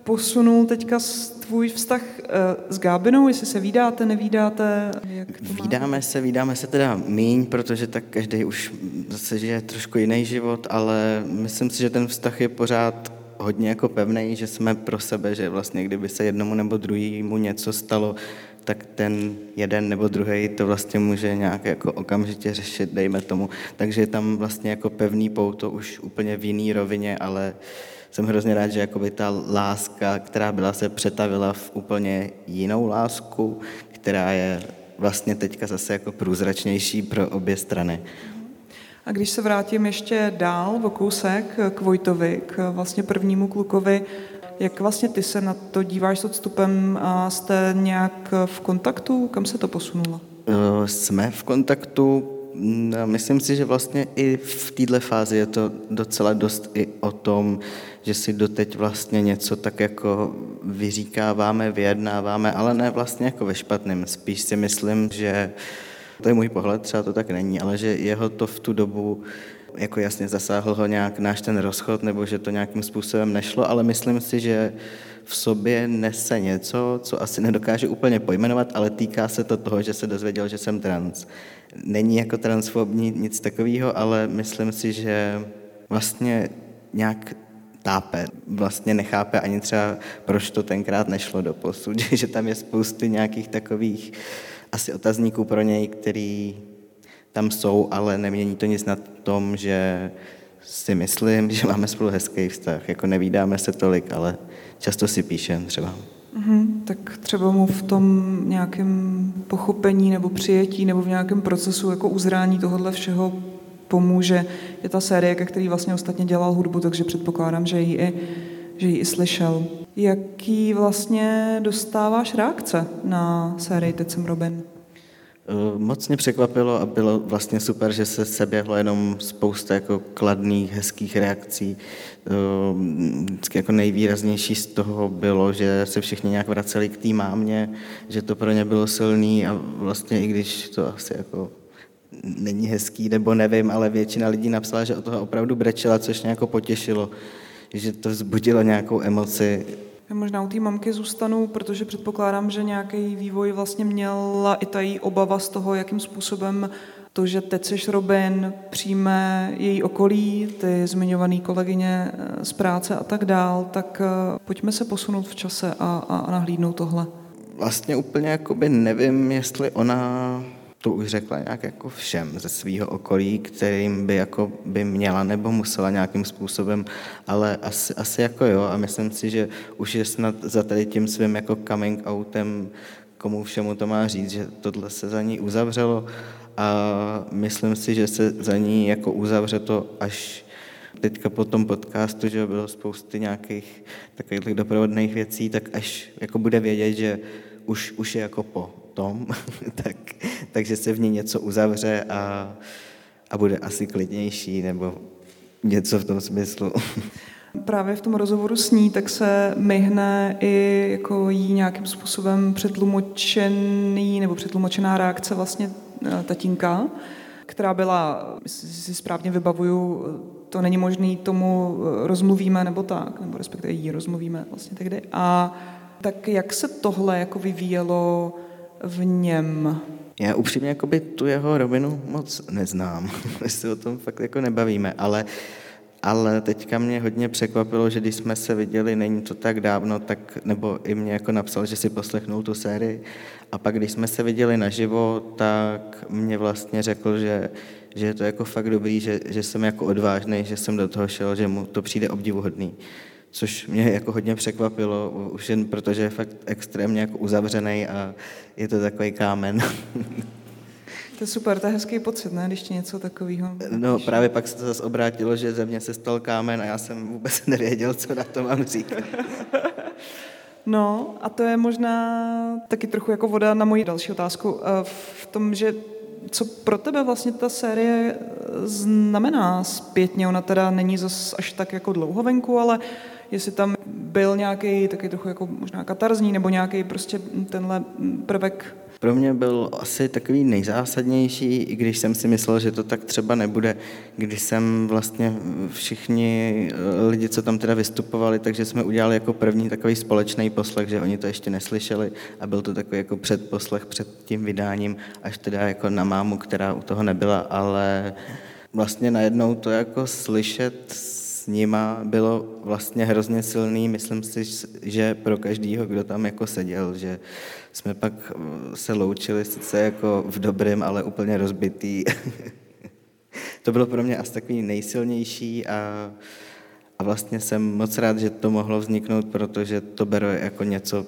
posunul 0.03 0.65
teďka 0.65 0.99
tvůj 1.39 1.69
vztah 1.69 2.01
eh, 2.19 2.29
s 2.69 2.79
Gábinou, 2.79 3.27
jestli 3.27 3.45
se 3.45 3.59
vydáte, 3.59 4.05
nevídáte? 4.05 4.91
Jak 5.09 5.27
to 5.27 5.63
Vídáme 5.63 6.01
se, 6.01 6.21
vídáme 6.21 6.55
se 6.55 6.67
teda 6.67 7.01
míň, 7.05 7.45
protože 7.45 7.87
tak 7.87 8.03
každý 8.09 8.45
už 8.45 8.73
zase 9.09 9.39
žije 9.39 9.61
trošku 9.61 9.97
jiný 9.97 10.25
život, 10.25 10.67
ale 10.69 11.23
myslím 11.25 11.69
si, 11.69 11.81
že 11.81 11.89
ten 11.89 12.07
vztah 12.07 12.41
je 12.41 12.49
pořád 12.49 13.20
hodně 13.41 13.69
jako 13.69 13.89
pevný, 13.89 14.35
že 14.35 14.47
jsme 14.47 14.75
pro 14.75 14.99
sebe, 14.99 15.35
že 15.35 15.49
vlastně 15.49 15.83
kdyby 15.83 16.09
se 16.09 16.23
jednomu 16.23 16.55
nebo 16.55 16.77
druhému 16.77 17.37
něco 17.37 17.73
stalo, 17.73 18.15
tak 18.63 18.85
ten 18.95 19.35
jeden 19.55 19.89
nebo 19.89 20.07
druhý 20.07 20.49
to 20.49 20.67
vlastně 20.67 20.99
může 20.99 21.35
nějak 21.35 21.65
jako 21.65 21.91
okamžitě 21.91 22.53
řešit, 22.53 22.93
dejme 22.93 23.21
tomu. 23.21 23.49
Takže 23.75 24.01
je 24.01 24.07
tam 24.07 24.37
vlastně 24.37 24.69
jako 24.69 24.89
pevný 24.89 25.29
pouto 25.29 25.69
už 25.69 25.99
úplně 25.99 26.37
v 26.37 26.45
jiný 26.45 26.73
rovině, 26.73 27.17
ale 27.17 27.53
jsem 28.11 28.25
hrozně 28.25 28.53
rád, 28.53 28.67
že 28.67 28.79
jakoby 28.79 29.11
ta 29.11 29.29
láska, 29.29 30.19
která 30.19 30.51
byla, 30.51 30.73
se 30.73 30.89
přetavila 30.89 31.53
v 31.53 31.71
úplně 31.73 32.29
jinou 32.47 32.87
lásku, 32.87 33.59
která 33.91 34.31
je 34.31 34.63
vlastně 34.97 35.35
teďka 35.35 35.67
zase 35.67 35.93
jako 35.93 36.11
průzračnější 36.11 37.01
pro 37.01 37.29
obě 37.29 37.57
strany. 37.57 38.01
A 39.05 39.11
když 39.11 39.29
se 39.29 39.41
vrátím 39.41 39.85
ještě 39.85 40.33
dál 40.37 40.79
v 40.79 40.89
kousek 40.89 41.45
k 41.75 41.81
Vojtovi, 41.81 42.41
k 42.45 42.69
vlastně 42.71 43.03
prvnímu 43.03 43.47
klukovi, 43.47 44.05
jak 44.59 44.79
vlastně 44.79 45.09
ty 45.09 45.23
se 45.23 45.41
na 45.41 45.53
to 45.53 45.83
díváš 45.83 46.19
s 46.19 46.25
odstupem 46.25 46.99
a 47.01 47.29
jste 47.29 47.75
nějak 47.77 48.33
v 48.45 48.59
kontaktu? 48.59 49.27
Kam 49.27 49.45
se 49.45 49.57
to 49.57 49.67
posunulo? 49.67 50.21
Eh, 50.47 50.87
jsme 50.87 51.31
v 51.31 51.43
kontaktu. 51.43 52.37
Myslím 53.05 53.39
si, 53.39 53.55
že 53.55 53.65
vlastně 53.65 54.07
i 54.15 54.37
v 54.37 54.71
této 54.71 54.99
fázi 54.99 55.37
je 55.37 55.45
to 55.45 55.71
docela 55.89 56.33
dost 56.33 56.71
i 56.73 56.87
o 56.99 57.11
tom, 57.11 57.59
že 58.01 58.13
si 58.13 58.33
doteď 58.33 58.77
vlastně 58.77 59.21
něco 59.21 59.55
tak 59.55 59.79
jako 59.79 60.35
vyříkáváme, 60.63 61.71
vyjednáváme, 61.71 62.51
ale 62.51 62.73
ne 62.73 62.89
vlastně 62.89 63.25
jako 63.25 63.45
ve 63.45 63.55
špatném. 63.55 64.07
Spíš 64.07 64.41
si 64.41 64.55
myslím, 64.55 65.09
že 65.11 65.51
to 66.21 66.29
je 66.29 66.33
můj 66.33 66.49
pohled, 66.49 66.81
třeba 66.81 67.03
to 67.03 67.13
tak 67.13 67.29
není, 67.29 67.59
ale 67.59 67.77
že 67.77 67.87
jeho 67.87 68.29
to 68.29 68.47
v 68.47 68.59
tu 68.59 68.73
dobu 68.73 69.23
jako 69.77 69.99
jasně 69.99 70.27
zasáhl 70.27 70.75
ho 70.75 70.85
nějak 70.85 71.19
náš 71.19 71.41
ten 71.41 71.57
rozchod, 71.57 72.03
nebo 72.03 72.25
že 72.25 72.39
to 72.39 72.49
nějakým 72.49 72.83
způsobem 72.83 73.33
nešlo, 73.33 73.69
ale 73.69 73.83
myslím 73.83 74.21
si, 74.21 74.39
že 74.39 74.73
v 75.23 75.35
sobě 75.35 75.87
nese 75.87 76.39
něco, 76.39 76.99
co 77.03 77.21
asi 77.21 77.41
nedokáže 77.41 77.87
úplně 77.87 78.19
pojmenovat, 78.19 78.71
ale 78.73 78.89
týká 78.89 79.27
se 79.27 79.43
to 79.43 79.57
toho, 79.57 79.81
že 79.81 79.93
se 79.93 80.07
dozvěděl, 80.07 80.47
že 80.47 80.57
jsem 80.57 80.79
trans. 80.79 81.27
Není 81.83 82.17
jako 82.17 82.37
transfobní 82.37 83.11
nic 83.11 83.39
takového, 83.39 83.97
ale 83.97 84.27
myslím 84.27 84.71
si, 84.71 84.93
že 84.93 85.45
vlastně 85.89 86.49
nějak 86.93 87.35
tápe, 87.83 88.25
vlastně 88.47 88.93
nechápe 88.93 89.39
ani 89.39 89.59
třeba, 89.59 89.97
proč 90.25 90.51
to 90.51 90.63
tenkrát 90.63 91.07
nešlo 91.07 91.41
do 91.41 91.53
posud, 91.53 91.99
že 92.11 92.27
tam 92.27 92.47
je 92.47 92.55
spousty 92.55 93.09
nějakých 93.09 93.47
takových 93.47 94.13
asi 94.71 94.93
otazníků 94.93 95.45
pro 95.45 95.61
něj, 95.61 95.87
který 95.87 96.57
tam 97.31 97.51
jsou, 97.51 97.87
ale 97.91 98.17
nemění 98.17 98.55
to 98.55 98.65
nic 98.65 98.85
na 98.85 98.95
tom, 98.95 99.57
že 99.57 100.11
si 100.61 100.95
myslím, 100.95 101.51
že 101.51 101.67
máme 101.67 101.87
spolu 101.87 102.09
hezký 102.09 102.49
vztah. 102.49 102.89
Jako 102.89 103.07
nevídáme 103.07 103.57
se 103.57 103.71
tolik, 103.71 104.13
ale 104.13 104.37
často 104.79 105.07
si 105.07 105.23
píšem 105.23 105.65
třeba. 105.65 105.93
Mm-hmm, 106.39 106.67
tak 106.83 107.17
třeba 107.19 107.51
mu 107.51 107.65
v 107.65 107.81
tom 107.81 108.35
nějakém 108.49 109.33
pochopení 109.47 110.09
nebo 110.09 110.29
přijetí 110.29 110.85
nebo 110.85 111.01
v 111.01 111.07
nějakém 111.07 111.41
procesu 111.41 111.89
jako 111.89 112.09
uzrání 112.09 112.59
tohohle 112.59 112.91
všeho 112.91 113.33
pomůže. 113.87 114.45
Je 114.83 114.89
ta 114.89 115.01
série, 115.01 115.35
ke 115.35 115.45
který 115.45 115.67
vlastně 115.67 115.93
ostatně 115.93 116.25
dělal 116.25 116.53
hudbu, 116.53 116.79
takže 116.79 117.03
předpokládám, 117.03 117.65
že 117.65 117.81
ji 117.81 117.95
i, 117.95 118.13
že 118.77 118.87
ji 118.87 118.97
i 118.97 119.05
slyšel. 119.05 119.63
Jaký 119.95 120.73
vlastně 120.73 121.59
dostáváš 121.63 122.35
reakce 122.35 122.87
na 123.03 123.55
sérii 123.57 123.93
Teď 123.93 124.09
jsem 124.09 124.25
Robin? 124.25 124.63
Eh, 125.47 125.77
moc 125.77 126.07
mě 126.07 126.17
překvapilo 126.17 126.81
a 126.81 126.85
bylo 126.85 127.19
vlastně 127.19 127.59
super, 127.59 127.91
že 127.91 128.05
se 128.05 128.25
seběhlo 128.25 128.75
jenom 128.75 129.15
spousta 129.19 129.73
jako 129.73 130.01
kladných, 130.13 130.71
hezkých 130.71 131.15
reakcí. 131.15 131.77
Eh, 132.27 132.31
vždycky 133.23 133.57
jako 133.57 133.71
nejvýraznější 133.71 134.55
z 134.55 134.65
toho 134.65 135.09
bylo, 135.09 135.53
že 135.53 135.85
se 135.85 136.01
všichni 136.01 136.29
nějak 136.29 136.47
vraceli 136.47 136.89
k 136.89 136.97
té 136.97 137.07
mámě, 137.07 137.69
že 138.09 138.21
to 138.21 138.35
pro 138.35 138.51
ně 138.51 138.65
bylo 138.65 138.87
silný 138.87 139.47
a 139.47 139.61
vlastně 139.63 140.23
i 140.23 140.27
když 140.27 140.69
to 140.69 140.95
asi 140.95 141.13
jako 141.17 141.51
není 142.23 142.67
hezký, 142.67 143.09
nebo 143.09 143.35
nevím, 143.35 143.71
ale 143.71 143.89
většina 143.89 144.27
lidí 144.27 144.49
napsala, 144.49 144.83
že 144.83 144.95
o 144.95 145.01
toho 145.01 145.21
opravdu 145.21 145.55
brečela, 145.55 145.99
což 145.99 146.21
mě 146.21 146.29
jako 146.29 146.47
potěšilo, 146.47 147.09
že 147.73 147.91
to 147.91 148.09
vzbudilo 148.09 148.61
nějakou 148.61 149.01
emoci 149.01 149.65
já 150.11 150.15
možná 150.15 150.41
u 150.41 150.47
té 150.47 150.59
mamky 150.59 150.93
zůstanu, 150.93 151.47
protože 151.47 151.85
předpokládám, 151.85 152.49
že 152.49 152.63
nějaký 152.63 153.15
vývoj 153.15 153.51
vlastně 153.51 153.85
měla 153.85 154.55
i 154.55 154.65
ta 154.65 154.81
její 154.81 154.99
obava 154.99 155.39
z 155.39 155.49
toho, 155.49 155.75
jakým 155.75 155.99
způsobem 155.99 156.69
to, 157.13 157.25
že 157.25 157.41
teď 157.41 157.65
seš 157.65 157.87
Robin, 157.87 158.53
přijme 158.69 159.51
její 159.57 159.83
okolí, 159.83 160.47
ty 160.59 160.87
zmiňované 160.87 161.39
kolegyně 161.39 162.11
eh, 162.13 162.45
z 162.45 162.53
práce 162.53 162.95
a 162.95 163.03
tak 163.03 163.25
dál, 163.25 163.69
tak 163.71 164.01
eh, 164.01 164.39
pojďme 164.45 164.71
se 164.71 164.85
posunout 164.85 165.27
v 165.27 165.35
čase 165.35 165.73
a, 165.79 166.05
a, 166.09 166.17
a 166.17 166.31
nahlídnout 166.31 166.75
tohle. 166.75 167.07
Vlastně 167.57 167.95
úplně 167.95 168.29
jakoby 168.29 168.69
nevím, 168.69 169.31
jestli 169.31 169.71
ona 169.71 170.43
to 170.81 170.91
už 170.91 171.07
řekla 171.07 171.39
nějak 171.39 171.63
jako 171.63 171.89
všem 171.89 172.39
ze 172.39 172.49
svého 172.49 172.87
okolí, 172.87 173.39
kterým 173.39 174.07
by 174.07 174.15
jako 174.15 174.51
by 174.65 174.83
měla 174.83 175.23
nebo 175.23 175.51
musela 175.51 175.89
nějakým 175.89 176.25
způsobem, 176.25 176.85
ale 177.27 177.57
asi, 177.61 177.93
asi 177.93 178.21
jako 178.21 178.45
jo. 178.45 178.61
A 178.61 178.77
myslím 178.77 179.11
si, 179.11 179.29
že 179.29 179.49
už 179.77 179.95
je 179.95 180.05
snad 180.05 180.35
za 180.43 180.63
tady 180.63 180.85
tím 180.85 181.07
svým 181.07 181.35
jako 181.35 181.57
coming 181.67 182.07
outem, 182.07 182.69
komu 183.17 183.43
všemu 183.43 183.75
to 183.75 183.87
má 183.87 184.07
říct, 184.07 184.29
že 184.29 184.47
tohle 184.61 184.89
se 184.89 185.09
za 185.09 185.21
ní 185.21 185.39
uzavřelo. 185.39 186.05
A 186.57 187.25
myslím 187.31 187.75
si, 187.75 187.95
že 187.95 188.07
se 188.07 188.31
za 188.31 188.57
ní 188.57 188.87
jako 188.87 189.11
uzavře 189.11 189.59
to 189.59 189.95
až 189.99 190.45
teďka 190.99 191.29
po 191.29 191.45
tom 191.45 191.65
podcastu, 191.65 192.27
že 192.27 192.47
bylo 192.47 192.67
spousty 192.67 193.19
nějakých 193.19 193.83
takových 194.15 194.55
doprovodných 194.55 195.13
věcí, 195.13 195.49
tak 195.49 195.69
až 195.73 196.09
jako 196.21 196.39
bude 196.39 196.59
vědět, 196.59 196.93
že 196.93 197.19
už, 197.65 197.93
už 197.97 198.15
je 198.15 198.21
jako 198.21 198.43
po 198.43 198.80
tom, 198.93 199.27
tak, 199.75 199.95
takže 200.51 200.75
se 200.75 200.93
v 200.93 200.99
ní 200.99 201.09
něco 201.09 201.39
uzavře 201.39 202.05
a, 202.09 202.53
a 203.29 203.37
bude 203.37 203.57
asi 203.57 203.87
klidnější 203.87 204.61
nebo 204.61 204.95
něco 205.63 205.99
v 205.99 206.05
tom 206.05 206.21
smyslu. 206.21 206.71
Právě 207.65 207.95
v 207.95 208.01
tom 208.01 208.13
rozhovoru 208.13 208.55
s 208.55 208.71
ní 208.71 208.89
tak 208.89 209.09
se 209.09 209.53
myhne 209.57 210.37
i 210.39 210.87
jako 210.91 211.29
jí 211.29 211.53
nějakým 211.53 211.85
způsobem 211.85 212.53
přetlumočený 212.53 214.19
nebo 214.19 214.35
přetlumočená 214.35 214.97
reakce 214.97 215.35
vlastně 215.35 215.69
eh, 216.05 216.23
tatínka, 216.23 216.87
která 217.45 217.73
byla, 217.73 218.35
si 218.45 218.93
správně 218.93 219.31
vybavuju, 219.31 220.05
to 220.49 220.61
není 220.61 220.77
možný, 220.77 221.17
tomu 221.17 221.77
eh, 221.79 222.07
rozmluvíme 222.07 222.63
nebo 222.63 222.83
tak, 222.83 223.21
nebo 223.21 223.37
respektive 223.37 223.73
jí 223.73 223.91
rozmluvíme 223.91 224.45
vlastně 224.49 224.77
tehdy. 224.77 225.01
A 225.11 225.53
tak 226.01 226.27
jak 226.27 226.53
se 226.53 226.67
tohle 226.67 227.19
jako 227.19 227.39
vyvíjelo 227.39 228.33
v 228.83 229.05
něm? 229.05 229.81
Já 230.19 230.35
upřímně 230.35 230.69
jakoby 230.69 230.99
tu 230.99 231.25
jeho 231.25 231.57
rovinu 231.57 232.01
moc 232.05 232.41
neznám, 232.49 233.11
my 233.43 233.49
se 233.49 233.71
o 233.71 233.75
tom 233.75 233.97
fakt 233.97 234.19
jako 234.19 234.41
nebavíme, 234.41 234.93
ale, 234.97 235.25
ale 236.03 236.41
teďka 236.41 236.79
mě 236.79 237.01
hodně 237.01 237.29
překvapilo, 237.29 237.89
že 237.89 237.99
když 237.99 238.15
jsme 238.15 238.35
se 238.35 238.55
viděli, 238.55 238.95
není 238.95 239.21
to 239.21 239.33
tak 239.33 239.59
dávno, 239.61 239.99
tak, 239.99 240.37
nebo 240.45 240.79
i 240.83 240.95
mě 240.95 241.13
jako 241.13 241.31
napsal, 241.31 241.65
že 241.65 241.75
si 241.75 241.89
poslechnul 241.89 242.43
tu 242.43 242.53
sérii 242.53 243.03
a 243.51 243.57
pak 243.57 243.77
když 243.77 243.91
jsme 243.91 244.07
se 244.07 244.23
viděli 244.23 244.57
naživo, 244.57 245.33
tak 245.35 246.05
mě 246.09 246.37
vlastně 246.37 246.83
řekl, 246.83 247.17
že, 247.17 247.49
že 247.95 248.05
je 248.05 248.13
to 248.13 248.23
jako 248.23 248.45
fakt 248.45 248.69
dobrý, 248.69 248.99
že, 248.99 249.19
že 249.29 249.43
jsem 249.43 249.63
jako 249.63 249.85
odvážný, 249.85 250.45
že 250.45 250.57
jsem 250.57 250.77
do 250.77 250.87
toho 250.87 251.07
šel, 251.07 251.35
že 251.35 251.47
mu 251.47 251.65
to 251.65 251.81
přijde 251.81 252.09
obdivuhodný 252.09 252.73
což 253.31 253.67
mě 253.67 253.91
jako 253.91 254.11
hodně 254.11 254.35
překvapilo, 254.35 255.29
už 255.33 255.49
jen 255.49 255.65
protože 255.65 256.01
je 256.01 256.09
fakt 256.09 256.37
extrémně 256.45 257.01
jako 257.01 257.17
uzavřený 257.17 257.87
a 257.87 258.15
je 258.57 258.67
to 258.67 258.79
takový 258.79 259.11
kámen. 259.11 259.59
To 261.17 261.23
je 261.23 261.27
super, 261.27 261.59
to 261.59 261.67
je 261.67 261.73
hezký 261.73 261.99
pocit, 261.99 262.33
ne, 262.33 262.43
když 262.47 262.69
něco 262.69 262.99
takového. 262.99 263.55
No 263.69 263.99
právě 263.99 264.29
pak 264.29 264.47
se 264.47 264.55
to 264.55 264.65
zase 264.65 264.83
obrátilo, 264.83 265.35
že 265.35 265.53
ze 265.53 265.65
mě 265.65 265.81
se 265.81 265.93
stal 265.93 266.19
kámen 266.19 266.61
a 266.61 266.65
já 266.65 266.77
jsem 266.77 267.07
vůbec 267.07 267.41
nevěděl, 267.47 267.93
co 267.93 268.15
na 268.15 268.23
to 268.23 268.43
mám 268.43 268.63
říkat. 268.63 269.03
No 270.65 271.15
a 271.21 271.29
to 271.29 271.43
je 271.43 271.57
možná 271.57 272.59
taky 272.67 272.87
trochu 272.87 273.11
jako 273.11 273.27
voda 273.27 273.53
na 273.53 273.65
moji 273.65 273.83
další 273.83 274.11
otázku. 274.11 274.59
Eh, 274.61 274.83
v 275.21 275.25
tom, 275.25 275.55
že 275.55 275.73
co 276.31 276.45
pro 276.45 276.77
tebe 276.77 277.03
vlastně 277.03 277.31
ta 277.31 277.49
série 277.49 278.17
znamená 278.63 279.63
zpětně? 279.63 280.27
Ona 280.27 280.41
teda 280.41 280.71
není 280.71 280.97
zas 280.97 281.35
až 281.37 281.53
tak 281.53 281.73
jako 281.73 281.93
dlouho 281.93 282.23
venku, 282.23 282.59
ale 282.59 282.79
jestli 283.31 283.51
tam 283.51 283.75
byl 283.87 284.37
nějaký 284.37 284.87
taky 284.87 285.09
trochu 285.09 285.27
jako 285.27 285.47
možná 285.47 285.83
katarzní 285.83 286.31
nebo 286.31 286.49
nějaký 286.49 286.83
prostě 286.83 287.19
tenhle 287.49 287.83
prvek? 288.25 288.75
Pro 288.99 289.15
mě 289.15 289.33
byl 289.33 289.69
asi 289.79 290.09
takový 290.09 290.43
nejzásadnější, 290.43 291.55
i 291.55 291.75
když 291.75 291.97
jsem 291.97 292.15
si 292.15 292.27
myslel, 292.27 292.59
že 292.59 292.71
to 292.71 292.83
tak 292.83 293.03
třeba 293.03 293.35
nebude, 293.35 293.77
když 294.17 294.41
jsem 294.41 294.87
vlastně 294.87 295.33
všichni 295.69 296.69
eh, 296.71 297.07
lidi, 297.09 297.29
co 297.29 297.41
tam 297.41 297.57
teda 297.57 297.73
vystupovali, 297.73 298.39
takže 298.39 298.65
jsme 298.65 298.83
udělali 298.83 299.15
jako 299.15 299.33
první 299.33 299.69
takový 299.69 299.95
společný 299.95 300.49
poslech, 300.49 300.89
že 300.89 301.01
oni 301.01 301.17
to 301.17 301.27
ještě 301.27 301.49
neslyšeli 301.49 302.11
a 302.39 302.47
byl 302.47 302.61
to 302.61 302.73
takový 302.73 302.97
jako 302.97 303.17
předposlech 303.17 303.85
před 303.85 304.07
tím 304.25 304.45
vydáním, 304.45 304.97
až 305.23 305.37
teda 305.37 305.61
jako 305.67 305.89
na 305.89 306.03
mámu, 306.03 306.37
která 306.37 306.73
u 306.73 306.81
toho 306.81 307.03
nebyla, 307.03 307.39
ale 307.39 308.13
vlastně 308.73 309.11
najednou 309.11 309.55
to 309.55 309.69
jako 309.69 310.07
slyšet 310.07 310.93
s 311.41 311.47
nima 311.47 312.01
bylo 312.03 312.45
vlastně 312.63 313.05
hrozně 313.05 313.43
silný. 313.43 313.89
Myslím 313.89 314.23
si, 314.23 314.67
že 314.81 315.15
pro 315.15 315.37
každýho, 315.37 315.85
kdo 315.85 316.03
tam 316.03 316.25
jako 316.25 316.47
seděl, 316.47 316.97
že 316.97 317.19
jsme 317.71 317.93
pak 317.93 318.13
eh, 318.35 318.75
se 318.75 318.93
loučili 318.93 319.45
sice 319.45 319.79
jako 319.79 320.23
v 320.27 320.39
dobrém, 320.39 320.83
ale 320.83 321.03
úplně 321.03 321.37
rozbitý. 321.37 322.03
to 323.63 323.71
bylo 323.71 323.85
pro 323.85 324.03
mě 324.03 324.17
asi 324.17 324.33
takový 324.33 324.61
nejsilnější 324.61 325.67
a, 325.67 326.11
a 326.99 327.03
vlastně 327.03 327.39
jsem 327.39 327.61
moc 327.61 327.97
rád, 327.97 328.19
že 328.19 328.29
to 328.29 328.51
mohlo 328.51 328.79
vzniknout, 328.79 329.25
protože 329.25 329.81
to 329.81 330.05
beru 330.05 330.27
jako 330.27 330.63
něco, 330.63 331.05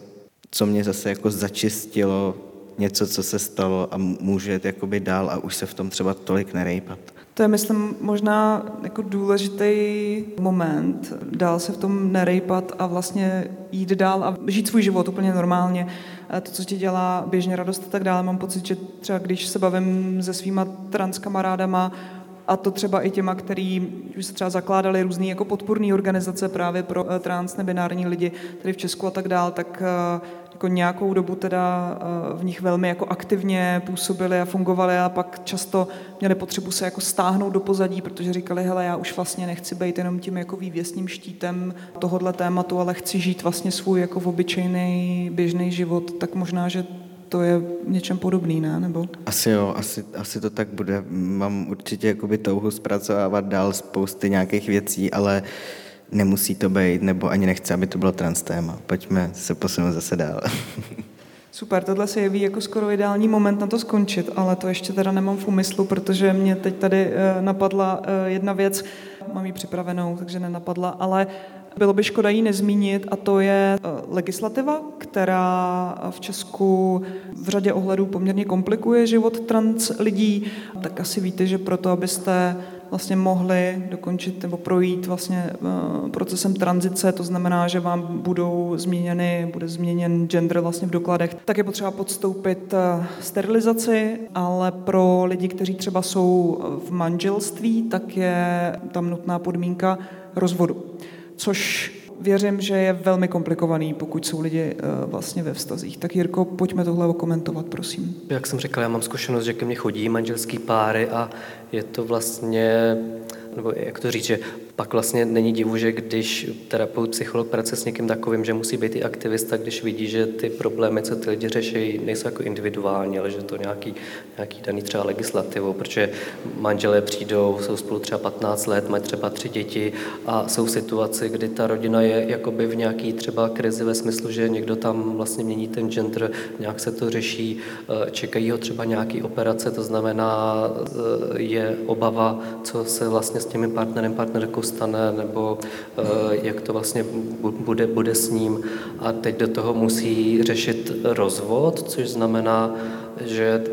co 0.52 0.66
mě 0.66 0.84
zase 0.84 1.10
jako 1.10 1.32
začistilo, 1.32 2.38
něco, 2.78 3.08
co 3.08 3.24
se 3.24 3.40
stalo 3.40 3.94
a 3.94 3.98
může 3.98 4.54
jít 4.54 4.66
jakoby 4.66 5.00
dál 5.00 5.30
a 5.30 5.38
už 5.38 5.56
se 5.56 5.66
v 5.66 5.74
tom 5.74 5.90
třeba 5.90 6.14
tolik 6.14 6.54
nerejpat. 6.54 7.00
To 7.34 7.42
je, 7.42 7.48
myslím, 7.48 7.96
možná 8.02 8.66
jako 8.84 9.02
důležitý 9.02 10.24
moment, 10.40 11.14
dál 11.32 11.60
se 11.60 11.72
v 11.72 11.78
tom 11.78 12.12
nerejpat 12.12 12.72
a 12.80 12.86
vlastně 12.86 13.48
jít 13.72 13.90
dál 13.90 14.24
a 14.24 14.38
žít 14.48 14.68
svůj 14.68 14.82
život 14.82 15.08
úplně 15.08 15.34
normálně. 15.34 15.88
To, 16.42 16.52
co 16.52 16.64
ti 16.64 16.78
dělá 16.78 17.26
běžně 17.28 17.56
radost 17.56 17.84
a 17.88 17.92
tak 17.92 18.04
dále, 18.04 18.24
mám 18.24 18.38
pocit, 18.38 18.66
že 18.66 18.76
třeba 18.76 19.20
když 19.20 19.46
se 19.48 19.60
bavím 19.60 20.18
se 20.24 20.34
svýma 20.34 20.66
transkamarádama, 20.90 21.92
a 22.48 22.58
to 22.58 22.72
třeba 22.72 23.02
i 23.02 23.10
těma, 23.10 23.36
který 23.36 23.88
už 24.18 24.26
se 24.26 24.34
třeba 24.34 24.50
zakládali 24.50 25.04
různé 25.04 25.26
jako 25.26 25.46
podporné 25.46 25.94
organizace 25.94 26.50
právě 26.50 26.84
pro 26.84 27.12
eh, 27.12 27.20
trans 27.20 27.58
nebinární 27.58 28.08
lidi 28.08 28.32
tady 28.62 28.74
v 28.74 28.78
Česku 28.78 29.08
a 29.08 29.12
tak 29.12 29.28
dále, 29.28 29.52
tak 29.52 29.84
eh, 29.86 30.22
jako 30.64 30.74
nějakou 30.74 31.14
dobu 31.14 31.36
teda 31.36 31.98
eh, 32.02 32.38
v 32.38 32.44
nich 32.44 32.62
velmi 32.62 32.88
jako 32.88 33.06
aktivně 33.06 33.82
působili 33.86 34.40
a 34.40 34.46
fungovali 34.46 34.98
a 34.98 35.10
pak 35.10 35.42
často 35.44 35.88
měli 36.20 36.36
potřebu 36.36 36.72
se 36.72 36.86
jako 36.86 37.02
stáhnout 37.02 37.50
do 37.50 37.60
pozadí, 37.60 38.02
protože 38.02 38.34
říkali, 38.34 38.64
hele, 38.64 38.86
já 38.86 38.96
už 38.96 39.16
vlastně 39.16 39.48
nechci 39.48 39.76
být 39.76 39.98
jenom 39.98 40.20
tím 40.20 40.38
jako 40.38 40.56
vývěsním 40.56 41.08
štítem 41.08 41.74
tohohle 42.00 42.34
tématu, 42.34 42.80
ale 42.80 42.94
chci 42.94 43.20
žít 43.20 43.44
vlastně 43.44 43.72
svůj 43.72 44.02
jako 44.02 44.20
obyčejný 44.20 45.30
běžný 45.34 45.72
život, 45.72 46.12
tak 46.12 46.36
možná, 46.36 46.70
že 46.70 46.86
to 47.30 47.42
je 47.42 47.62
něčem 47.88 48.18
podobný, 48.18 48.62
ne? 48.62 48.80
Nebo? 48.80 49.06
Asi 49.26 49.50
jo, 49.50 49.74
asi, 49.78 50.06
asi 50.16 50.42
to 50.42 50.50
tak 50.50 50.68
bude. 50.68 51.04
Mám 51.10 51.68
určitě 51.70 52.16
touhu 52.42 52.72
zpracovávat 52.72 53.46
dál 53.46 53.74
spousty 53.74 54.30
nějakých 54.30 54.68
věcí, 54.68 55.12
ale 55.12 55.44
nemusí 56.14 56.56
to 56.56 56.70
být, 56.70 57.02
nebo 57.02 57.30
ani 57.30 57.46
nechci, 57.46 57.74
aby 57.74 57.88
to 57.88 57.98
bylo 57.98 58.12
trans 58.12 58.42
téma. 58.42 58.80
Pojďme 58.88 59.30
se 59.34 59.56
posunout 59.56 59.92
zase 59.92 60.16
dál. 60.16 60.42
Super, 61.52 61.84
tohle 61.84 62.08
se 62.08 62.22
jeví 62.22 62.42
jako 62.42 62.62
skoro 62.62 62.92
ideální 62.92 63.28
moment 63.28 63.60
na 63.60 63.68
to 63.68 63.80
skončit, 63.80 64.30
ale 64.36 64.56
to 64.56 64.68
ještě 64.68 64.94
teda 64.94 65.12
nemám 65.12 65.38
v 65.38 65.48
úmyslu, 65.48 65.86
protože 65.86 66.34
mě 66.34 66.56
teď 66.56 66.76
tady 66.76 66.98
eh, 66.98 67.42
napadla 67.42 68.02
eh, 68.04 68.30
jedna 68.30 68.54
věc, 68.54 68.84
mám 69.34 69.46
ji 69.46 69.52
připravenou, 69.52 70.16
takže 70.18 70.40
nenapadla, 70.40 70.90
ale 70.90 71.28
bylo 71.78 71.94
by 71.94 72.04
škoda 72.04 72.30
jí 72.30 72.42
nezmínit 72.42 73.08
a 73.12 73.16
to 73.16 73.40
je 73.40 73.78
eh, 73.78 73.88
legislativa, 74.08 74.82
která 74.98 75.96
v 76.10 76.20
Česku 76.20 77.02
v 77.34 77.50
řadě 77.50 77.74
ohledů 77.74 78.06
poměrně 78.06 78.46
komplikuje 78.46 79.08
život 79.08 79.40
trans 79.40 79.92
lidí. 80.00 80.52
Tak 80.82 81.00
asi 81.00 81.22
víte, 81.22 81.46
že 81.46 81.58
proto, 81.58 81.90
abyste 81.90 82.56
vlastně 82.94 83.16
mohli 83.16 83.84
dokončit 83.90 84.44
nebo 84.44 84.58
projít 84.58 85.06
vlastně 85.06 85.50
eh, 85.54 86.10
procesem 86.10 86.54
tranzice, 86.54 87.12
to 87.12 87.24
znamená, 87.24 87.68
že 87.68 87.80
vám 87.80 88.22
budou 88.22 88.74
změněny, 88.78 89.50
bude 89.54 89.68
změněn 89.68 90.28
gender 90.28 90.60
vlastně 90.60 90.88
v 90.88 90.92
dokladech, 90.92 91.34
tak 91.46 91.58
je 91.58 91.64
potřeba 91.64 91.92
podstoupit 91.92 92.74
eh, 92.74 93.06
sterilizaci, 93.20 94.20
ale 94.36 94.72
pro 94.72 95.26
lidi, 95.26 95.48
kteří 95.48 95.76
třeba 95.76 96.02
jsou 96.02 96.60
v 96.88 96.92
manželství, 96.92 97.84
tak 97.84 98.18
je 98.18 98.76
tam 98.92 99.10
nutná 99.10 99.40
podmínka 99.40 99.98
rozvodu. 100.36 100.84
Což 101.36 101.92
věřím, 102.24 102.62
že 102.62 102.76
je 102.76 102.94
velmi 102.94 103.28
komplikovaný, 103.28 103.94
pokud 103.94 104.26
jsou 104.26 104.42
lidi 104.42 104.62
eh, 104.62 104.76
vlastně 105.06 105.44
ve 105.44 105.54
vztazích. 105.54 105.98
Tak 105.98 106.16
Jirko, 106.16 106.46
pojďme 106.46 106.84
tohle 106.84 107.08
okomentovat, 107.08 107.66
prosím. 107.66 108.16
Jak 108.30 108.48
jsem 108.48 108.60
řekl, 108.60 108.82
já 108.82 108.88
mám 108.88 109.02
zkušenost, 109.02 109.46
že 109.46 109.54
ke 109.54 109.66
mně 109.66 109.76
chodí 109.76 110.10
manželský 110.10 110.60
páry 110.60 111.10
a 111.10 111.30
je 111.72 111.84
to 111.84 112.04
vlastně 112.04 112.98
nebo 113.56 113.74
jak 113.76 114.00
to 114.00 114.12
říct, 114.12 114.26
že 114.26 114.40
pak 114.76 114.94
vlastně 114.94 115.26
není 115.26 115.54
divu, 115.54 115.78
že 115.78 115.92
když 115.92 116.52
terapeut, 116.68 117.10
psycholog 117.10 117.48
pracuje 117.48 117.78
s 117.78 117.86
někým 117.86 118.08
takovým, 118.08 118.46
že 118.46 118.54
musí 118.54 118.78
být 118.78 118.96
i 118.96 119.04
aktivista, 119.04 119.58
když 119.58 119.84
vidí, 119.84 120.08
že 120.08 120.26
ty 120.26 120.50
problémy, 120.50 121.02
co 121.02 121.16
ty 121.16 121.30
lidi 121.30 121.50
řeší, 121.50 122.02
nejsou 122.06 122.28
jako 122.28 122.44
individuální, 122.44 123.20
ale 123.20 123.32
že 123.32 123.38
to 123.38 123.58
nějaký, 123.58 123.96
nějaký 124.38 124.62
daný 124.62 124.82
třeba 124.82 125.04
legislativou, 125.04 125.74
protože 125.74 126.10
manželé 126.58 127.02
přijdou, 127.02 127.60
jsou 127.62 127.78
spolu 127.78 128.00
třeba 128.00 128.20
15 128.20 128.68
let, 128.68 128.90
mají 128.90 129.04
třeba 129.04 129.30
tři 129.30 129.50
děti 129.50 129.94
a 130.26 130.48
jsou 130.48 130.68
situace, 130.68 131.30
kdy 131.30 131.50
ta 131.50 131.68
rodina 131.68 132.02
je 132.02 132.26
jakoby 132.28 132.68
v 132.68 132.76
nějaký 132.76 133.14
třeba 133.14 133.50
krizi 133.50 133.84
ve 133.84 133.96
smyslu, 133.96 134.32
že 134.32 134.50
někdo 134.50 134.76
tam 134.76 135.18
vlastně 135.18 135.44
mění 135.44 135.68
ten 135.68 135.92
gender, 135.92 136.32
nějak 136.60 136.80
se 136.80 136.92
to 136.92 137.10
řeší, 137.10 137.58
eh, 137.58 138.12
čekají 138.12 138.52
ho 138.52 138.58
třeba 138.58 138.86
nějaký 138.86 139.22
operace, 139.22 139.72
to 139.72 139.84
znamená, 139.84 140.56
eh, 141.36 141.42
je 141.42 141.78
obava, 141.86 142.40
co 142.64 142.86
se 142.86 143.10
vlastně 143.10 143.40
s 143.40 143.46
tím 143.46 143.72
partnerem, 143.72 144.14
partnerkou 144.14 144.63
stane, 144.64 145.14
nebo 145.18 145.58
eh, 145.62 146.04
jak 146.42 146.62
to 146.62 146.74
vlastně 146.74 147.06
bude, 147.42 147.88
bude 147.88 148.16
s 148.16 148.30
ním. 148.30 148.62
A 149.00 149.12
teď 149.12 149.40
do 149.40 149.48
toho 149.48 149.74
musí 149.74 150.44
řešit 150.44 150.92
rozvod, 151.04 151.90
což 151.90 152.10
znamená, 152.10 152.76
že 153.26 153.64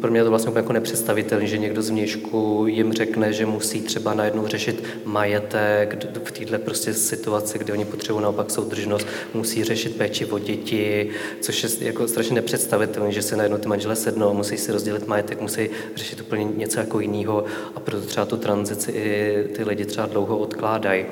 pro 0.00 0.10
mě 0.10 0.20
je 0.20 0.24
to 0.24 0.30
vlastně 0.30 0.52
jako 0.56 0.72
nepředstavitelné, 0.72 1.46
že 1.46 1.58
někdo 1.58 1.82
z 1.82 1.90
vnějšku 1.90 2.64
jim 2.68 2.92
řekne, 2.92 3.32
že 3.32 3.46
musí 3.46 3.82
třeba 3.82 4.14
najednou 4.14 4.46
řešit 4.46 4.84
majetek 5.04 5.94
v 6.24 6.30
této 6.30 6.58
prostě 6.58 6.94
situaci, 6.94 7.58
kdy 7.58 7.72
oni 7.72 7.84
potřebují 7.84 8.22
naopak 8.22 8.50
soudržnost, 8.50 9.06
musí 9.34 9.64
řešit 9.64 9.96
péči 9.96 10.26
o 10.26 10.38
děti, 10.38 11.10
což 11.40 11.62
je 11.62 11.70
jako 11.80 12.08
strašně 12.08 12.34
nepředstavitelné, 12.34 13.12
že 13.12 13.22
se 13.22 13.36
najednou 13.36 13.58
ty 13.58 13.68
manželé 13.68 13.96
sednou, 13.96 14.34
musí 14.34 14.56
si 14.56 14.72
rozdělit 14.72 15.06
majetek, 15.06 15.40
musí 15.40 15.70
řešit 15.96 16.20
úplně 16.20 16.44
něco 16.44 16.80
jako 16.80 17.00
jiného 17.00 17.44
a 17.74 17.80
proto 17.80 18.06
třeba 18.06 18.26
tu 18.26 18.36
tranzici 18.36 18.90
i 18.90 19.44
ty 19.56 19.64
lidi 19.64 19.84
třeba 19.84 20.06
dlouho 20.06 20.38
odkládají 20.38 21.04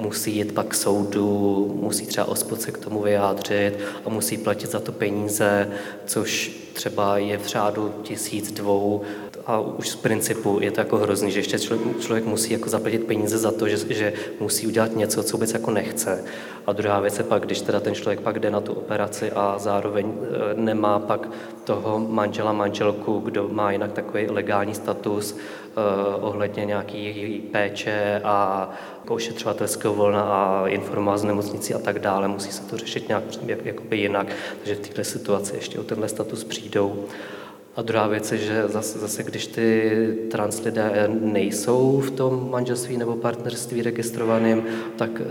musí 0.00 0.36
jít 0.36 0.52
pak 0.52 0.66
k 0.66 0.74
soudu, 0.74 1.78
musí 1.80 2.06
třeba 2.06 2.28
ospod 2.28 2.60
se 2.60 2.72
k 2.72 2.78
tomu 2.78 3.02
vyjádřit 3.02 3.78
a 4.04 4.08
musí 4.08 4.38
platit 4.38 4.70
za 4.70 4.80
to 4.80 4.92
peníze, 4.92 5.70
což 6.06 6.52
třeba 6.72 7.18
je 7.18 7.38
v 7.38 7.46
řádu 7.46 7.94
tisíc, 8.02 8.52
dvou 8.52 9.02
a 9.46 9.60
už 9.60 9.88
z 9.88 9.96
principu 9.96 10.58
je 10.60 10.70
to 10.70 10.80
jako 10.80 10.98
hrozný, 10.98 11.30
že 11.30 11.40
ještě 11.40 11.58
člověk, 11.58 12.00
člověk 12.00 12.24
musí 12.24 12.52
jako 12.52 12.68
zaplatit 12.68 13.04
peníze 13.04 13.38
za 13.38 13.50
to, 13.50 13.68
že, 13.68 13.76
že 13.94 14.12
musí 14.40 14.66
udělat 14.66 14.96
něco, 14.96 15.22
co 15.22 15.36
vůbec 15.36 15.52
jako 15.52 15.70
nechce. 15.70 16.24
A 16.66 16.72
druhá 16.72 17.00
věc 17.00 17.18
je 17.18 17.24
pak, 17.24 17.42
když 17.42 17.60
teda 17.60 17.80
ten 17.80 17.94
člověk 17.94 18.20
pak 18.20 18.38
jde 18.38 18.50
na 18.50 18.60
tu 18.60 18.72
operaci 18.72 19.32
a 19.32 19.58
zároveň 19.58 20.06
e, 20.06 20.60
nemá 20.60 20.98
pak 20.98 21.28
toho 21.64 21.98
manžela, 21.98 22.52
manželku, 22.52 23.18
kdo 23.18 23.48
má 23.48 23.72
jinak 23.72 23.92
takový 23.92 24.26
legální 24.26 24.74
status 24.74 25.36
eh, 25.36 26.16
ohledně 26.20 26.64
nějaký 26.64 27.42
péče 27.52 28.20
a 28.24 28.70
ošetřovatelského 29.08 29.94
volna 29.94 30.22
a 30.22 30.68
informovat 30.68 31.18
z 31.18 31.24
nemocnicí 31.24 31.74
a 31.74 31.78
tak 31.78 31.98
dále. 31.98 32.28
Musí 32.28 32.52
se 32.52 32.62
to 32.62 32.76
řešit 32.76 33.08
nějak 33.08 33.24
jak, 33.46 33.64
jakoby 33.64 33.96
jinak, 33.96 34.26
takže 34.58 34.74
v 34.74 34.88
této 34.88 35.04
situaci 35.04 35.56
ještě 35.56 35.78
o 35.78 35.82
tenhle 35.82 36.08
status 36.08 36.44
přijdou. 36.44 37.06
A 37.80 37.82
druhá 37.82 38.06
věc 38.06 38.32
je, 38.32 38.38
že 38.38 38.64
zase, 38.66 38.98
zase 38.98 39.22
když 39.22 39.46
ty 39.46 40.18
trans 40.30 40.64
lidé 40.64 41.10
nejsou 41.20 42.00
v 42.00 42.10
tom 42.10 42.50
manželství 42.50 42.96
nebo 42.96 43.16
partnerství 43.16 43.82
registrovaným, 43.82 44.62
tak 44.96 45.20
e, 45.20 45.24